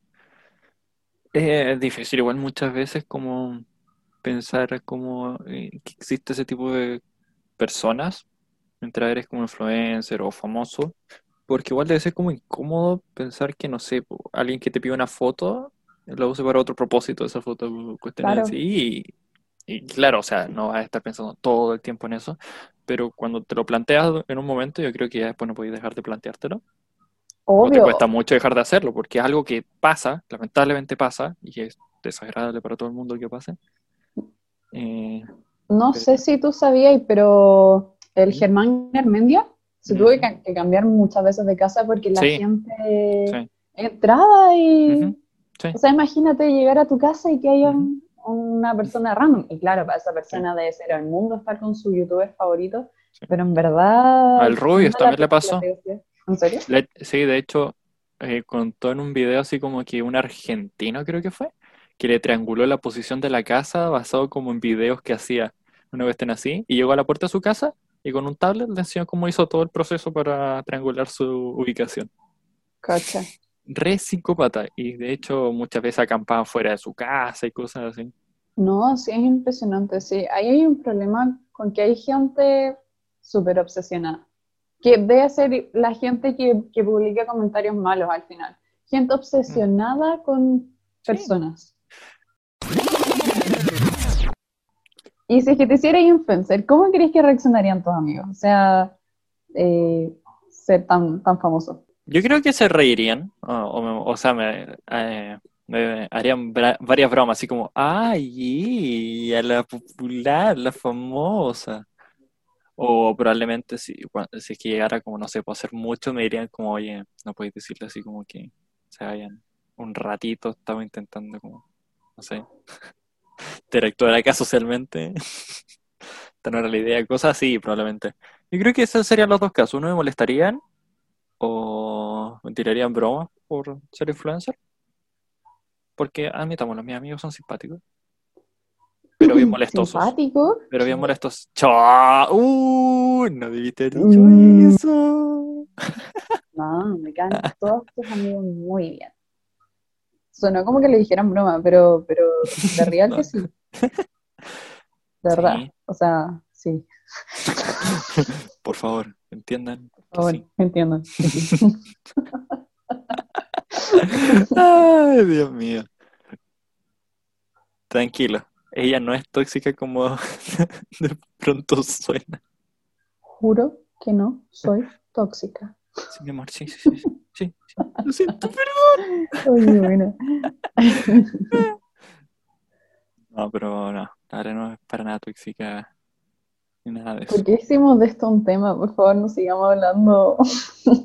[1.34, 3.63] Eh, Es difícil igual muchas veces como
[4.34, 7.01] pensar como eh, que existe ese tipo de
[7.57, 8.27] personas
[8.82, 10.95] mientras eres como influencer o famoso,
[11.45, 14.03] porque igual debe ser como incómodo pensar que, no sé,
[14.34, 15.73] alguien que te pide una foto
[16.05, 18.49] la use para otro propósito, esa foto, cuestiones Claro.
[18.49, 19.03] así,
[19.67, 22.38] y, y claro, o sea, no vas a estar pensando todo el tiempo en eso,
[22.86, 25.73] pero cuando te lo planteas en un momento, yo creo que ya después no puedes
[25.73, 26.63] dejar de planteártelo.
[27.55, 31.36] O te Obvio, cuesta mucho dejar de hacerlo, porque es algo que pasa, lamentablemente pasa,
[31.41, 33.57] y es desagradable para todo el mundo que pase.
[34.72, 35.24] Eh,
[35.70, 38.34] no pero- sé si tú sabías, pero el.
[38.34, 39.47] Germán Garmendia
[39.80, 42.30] se tuvo que, ca- que cambiar muchas veces de casa porque la Sí.
[42.38, 42.72] gente
[43.32, 43.49] Sí.
[43.76, 45.15] entraba y...
[45.59, 45.72] Sí.
[45.74, 49.45] O sea, imagínate llegar a tu casa y que haya un- una persona random.
[49.49, 52.91] Y claro, para esa persona debe ser el mundo estar con su youtuber favorito,
[53.28, 54.39] pero en verdad...
[54.41, 55.59] Al Rubius también le pasó.
[56.28, 56.59] ¿En serio?
[56.67, 57.74] Le- sí, de hecho,
[58.20, 61.49] eh, contó en un video así como que un argentino, creo que fue,
[62.00, 65.54] que le trianguló la posición de la casa basado como en videos que hacía
[65.91, 67.74] una vez estén así, y llegó a la puerta de su casa
[68.04, 72.10] y con un tablet le enseñó cómo hizo todo el proceso para triangular su ubicación.
[72.80, 73.22] Cacha.
[73.66, 78.12] Re psicópata, y de hecho muchas veces acampaba fuera de su casa y cosas así.
[78.56, 80.26] No, sí, es impresionante, sí.
[80.32, 82.78] Ahí hay un problema con que hay gente
[83.20, 84.26] súper obsesionada,
[84.82, 88.56] que debe ser la gente que, que publica comentarios malos al final.
[88.86, 91.78] Gente obsesionada con Sí.
[95.32, 98.25] Y si es que te hiciera influencer, ¿cómo crees que reaccionarían tus amigos?
[98.32, 98.97] O sea,
[99.53, 100.11] eh,
[100.49, 101.86] ser tan, tan famoso.
[102.07, 105.38] Yo creo que se reirían, o, sea, me, eh,
[106.09, 109.32] harían varias bromas, así como, ¡ay!
[109.36, 111.88] A la popular, la famosa.
[112.75, 113.93] O probablemente si,
[114.39, 117.36] si es que llegara como, no sé, puedo hacer mucho, me dirían como, oye, no
[117.36, 118.51] podéis decirle así como que
[118.89, 119.43] se vayan
[119.75, 121.69] un ratito, estaba intentando como,
[122.17, 122.43] no sé,
[123.66, 125.14] interactuar acá socialmente.
[126.36, 128.14] Esta no era la idea, cosas así, probablemente.
[128.52, 129.76] Yo creo que esos serían los dos casos.
[129.76, 130.60] Uno me molestarían
[131.38, 134.58] o me tirarían bromas por ser influencer.
[135.96, 137.80] Porque, admitámoslo, mis amigos son simpáticos.
[139.18, 139.90] Pero bien molestosos.
[140.02, 140.60] Simpático.
[140.70, 141.50] Pero bien molestos.
[141.54, 142.34] ¡Chao!
[142.34, 143.28] ¡Uh!
[143.30, 144.70] No debiste haber dicho Mm.
[144.70, 145.66] eso.
[146.54, 149.12] No, me caen todos tus amigos muy bien.
[150.40, 152.26] Sonó como que le dijeran broma, pero, pero
[152.78, 153.40] de real que sí.
[155.22, 155.56] De verdad.
[155.58, 155.72] Sí.
[155.86, 156.88] O sea, sí.
[158.64, 159.92] Por favor, entiendan.
[160.10, 160.48] Por favor, sí.
[160.58, 161.02] entiendo.
[164.56, 165.84] Ay, Dios mío.
[167.90, 168.46] Tranquilo.
[168.72, 170.16] Ella no es tóxica como
[171.00, 172.42] de pronto suena.
[173.20, 175.76] juro que no soy tóxica.
[176.12, 177.02] Sí, mi amor, sí, sí, sí.
[177.34, 177.76] sí, sí.
[178.04, 179.54] Lo siento, pero...
[179.54, 180.16] Oye, bueno.
[183.32, 185.95] No, pero no, ahora no es para nada tóxica
[186.84, 187.36] ni nada de eso.
[187.36, 188.76] ¿Por qué hicimos de esto un tema?
[188.76, 190.36] Por favor, no sigamos hablando.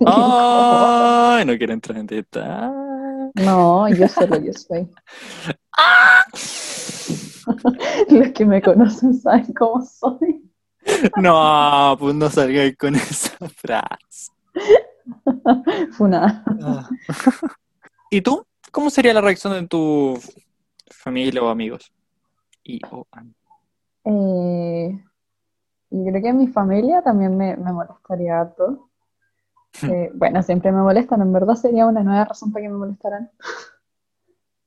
[0.06, 1.44] ¡Ay!
[1.44, 3.30] No quiero entrar en detalle.
[3.34, 4.88] No, yo solo yo soy.
[8.08, 10.50] Los que me conocen saben cómo soy.
[11.16, 14.32] No, pues no salgáis con esa frase.
[15.92, 16.44] Funa.
[16.62, 16.88] Ah.
[18.10, 18.44] ¿Y tú?
[18.72, 20.18] ¿Cómo sería la reacción de tu
[20.90, 21.92] familia o amigos?
[22.64, 23.34] Y o am-
[24.04, 24.98] Eh,
[25.90, 28.90] yo creo que mi familia también me, me molestaría harto.
[29.82, 33.30] Eh, bueno, siempre me molestan, en verdad sería una nueva razón para que me molestaran.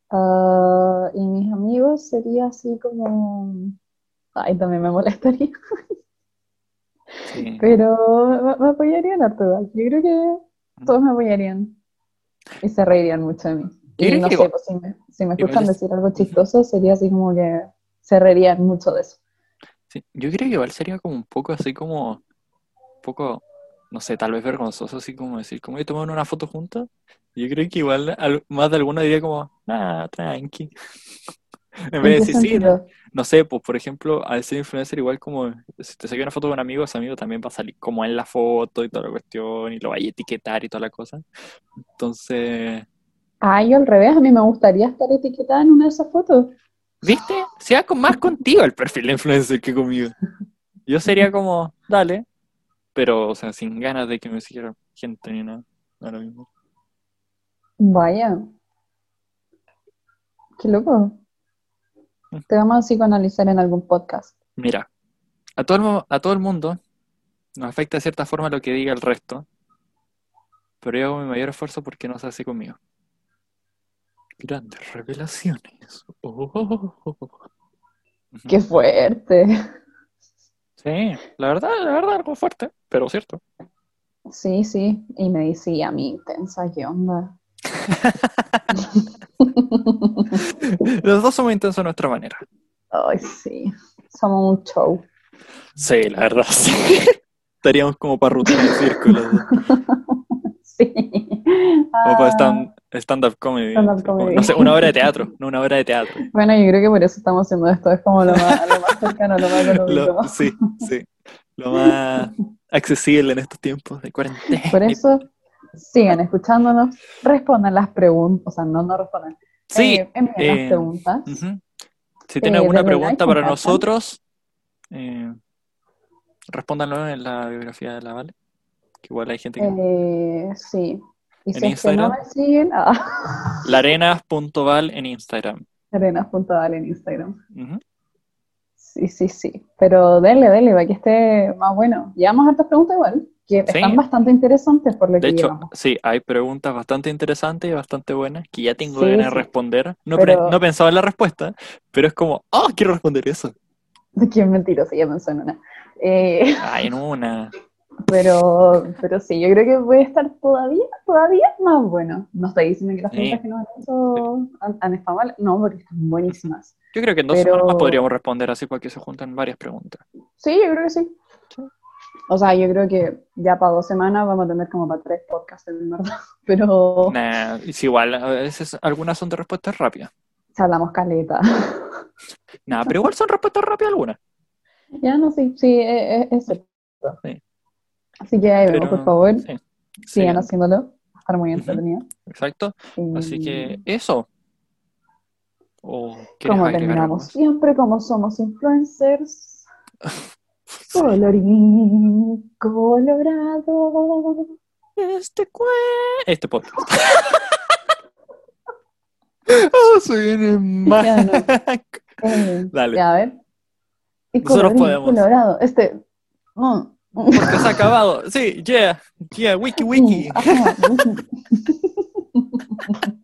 [0.09, 3.53] Ah, y mis amigos sería así como...
[4.33, 5.49] Ay, también me molestaría,
[7.25, 7.61] sí.
[7.61, 9.65] pero me, apoyarían harto igual.
[9.73, 11.77] Yo creo que todos me apoyarían
[12.61, 13.65] y se reirían mucho de mí.
[13.97, 16.11] Yo Y creo no que sé, pues, si me, si me escuchan es- decir algo
[16.11, 17.63] chistoso, sería así como que
[18.01, 19.17] se reirían mucho de eso.
[19.89, 22.23] Sí, Yo creo que igual sería como un poco así como, un
[23.01, 23.45] poco,
[23.91, 26.89] no sé, tal vez vergonzoso, así como decir, como, ¿y tomaron una foto juntos?
[27.35, 30.71] Yo creo que igual al- más de alguno diría como, ah, tranqui.
[31.85, 32.65] En ¿En vez de decir, sí,
[33.13, 36.47] no, sé, pues por ejemplo, al ser influencer, igual como si te saqué una foto
[36.47, 39.05] con un amigo, ese amigo también va a salir como en la foto y toda
[39.05, 41.19] la cuestión, y lo vaya a etiquetar y toda la cosa.
[41.75, 42.83] Entonces,
[43.39, 46.47] Ah, yo al revés, a mí me gustaría estar etiquetada en una de esas fotos.
[47.01, 47.33] ¿viste?
[47.59, 50.09] Sea con más contigo el perfil de influencer que conmigo.
[50.85, 52.25] Yo sería como, dale,
[52.93, 55.63] pero, o sea, sin ganas de que me siguiera gente ni nada.
[55.99, 56.49] Lo mismo.
[57.77, 58.39] Vaya.
[60.59, 61.11] Qué loco.
[62.47, 64.37] Te vamos a psicoanalizar en algún podcast.
[64.55, 64.89] Mira,
[65.55, 66.77] a todo, el, a todo el mundo
[67.55, 69.45] nos afecta de cierta forma lo que diga el resto,
[70.79, 72.77] pero yo hago mi mayor esfuerzo porque no se hace conmigo.
[74.37, 76.05] Grandes revelaciones.
[76.21, 76.93] Oh.
[78.47, 79.45] Qué fuerte.
[80.75, 83.41] Sí, la verdad, la verdad, algo fuerte, pero cierto.
[84.31, 85.05] Sí, sí.
[85.17, 87.36] Y me decía a mí intensa, ¿qué onda?
[91.03, 92.37] Los dos somos intensos a nuestra manera.
[92.91, 93.71] Ay, sí.
[94.09, 95.03] Somos un show.
[95.75, 96.71] Sí, la verdad, sí.
[97.57, 99.19] Estaríamos como para rutina de círculo,
[100.63, 100.93] Sí.
[100.93, 103.73] como para Ah, stand- stand-up comedy.
[103.75, 104.35] Como, comedy.
[104.35, 106.13] no sé, una obra de teatro, no una obra de teatro.
[106.33, 107.91] Bueno, yo creo que por eso estamos haciendo esto.
[107.91, 110.13] Es como lo más, lo más cercano, lo más económico.
[110.13, 110.51] Lo- sí,
[110.87, 111.03] sí.
[111.57, 112.29] Lo más
[112.71, 114.61] accesible en estos tiempos de cuarentena.
[114.71, 115.19] Por eso,
[115.77, 119.37] sigan escuchándonos, respondan las preguntas, o sea, no, no respondan.
[119.69, 121.21] Sí, Eh, envíen eh, las preguntas.
[122.27, 124.21] Si tienen Eh, alguna pregunta para nosotros,
[124.89, 125.33] eh,
[126.49, 128.33] respóndanlo en la biografía de la Vale.
[129.01, 130.53] Que igual hay gente que.
[130.55, 130.99] Sí.
[131.45, 132.11] Y ¿En si es que no Instagram?
[132.11, 135.63] me siguen, ah, Larenas.val en Instagram.
[135.91, 137.45] arenas.val en Instagram.
[138.75, 139.65] Sí, sí, sí.
[139.79, 142.11] Pero denle, denle, para que esté más bueno.
[142.15, 143.77] Llevamos hartas preguntas igual, que Sí.
[143.77, 145.69] están bastante interesantes por lo De que hecho, llevamos.
[145.73, 149.95] sí, hay preguntas bastante interesantes y bastante buenas que ya tengo Sí, ganas de responder.
[150.05, 151.53] No, Pero- pre- no pensaba en la respuesta,
[151.91, 153.53] pero es como, oh, quiero responder eso.
[154.33, 155.59] Qué mentiroso, ya pensó en una.
[156.01, 157.49] Eh, Ay, en una.
[158.05, 162.27] pero, pero sí, yo creo que puede estar todavía, todavía más bueno.
[162.33, 163.17] No estoy diciendo que las Sí.
[163.17, 166.77] preguntas que nos han hecho han, han estado mal, no, porque están buenísimas.
[166.93, 169.35] Yo creo que en dos Pero- semanas más podríamos responder así para que se junten
[169.35, 170.01] varias preguntas.
[170.35, 171.07] Sí, yo creo que sí.
[172.29, 175.21] O sea, yo creo que ya para dos semanas vamos a tener como para tres
[175.29, 176.17] podcasts, en verdad.
[176.45, 180.11] Pero Nah, es igual, a veces algunas son de respuestas rápidas.
[180.55, 181.39] si hablamos caleta.
[182.65, 184.17] Nada, pero igual son respuestas rápidas algunas.
[184.89, 187.19] ya no, sí, sí, es, es- es cierto.
[187.23, 187.41] Sí.
[188.19, 189.59] Así que ahí vemos, por favor, sí,
[190.05, 190.75] sigan haciéndolo.
[191.13, 192.01] Va a estar muy entretenido.
[192.25, 192.73] Exacto.
[193.15, 194.27] Así que eso.
[195.83, 199.65] ¿O quieres como agregar algo terminamos siempre, como somos influencers.
[200.99, 204.47] colorín colorado.
[204.95, 205.67] Este cue...
[206.25, 206.75] Este podcast.
[209.47, 211.05] oh, se viene más.
[211.05, 211.31] Ya no.
[212.23, 212.97] Eh, Dale.
[212.97, 213.33] ya, a ver.
[214.33, 215.09] Y Nosotros colorín podemos.
[215.09, 215.59] colorado.
[215.59, 215.99] Este.
[216.55, 216.79] mm,
[217.13, 218.29] Porque se ha acabado.
[218.29, 218.99] Sí, yeah.
[219.35, 220.29] Yeah, wiki wiki.
[220.35, 221.15] Ajá, ujú.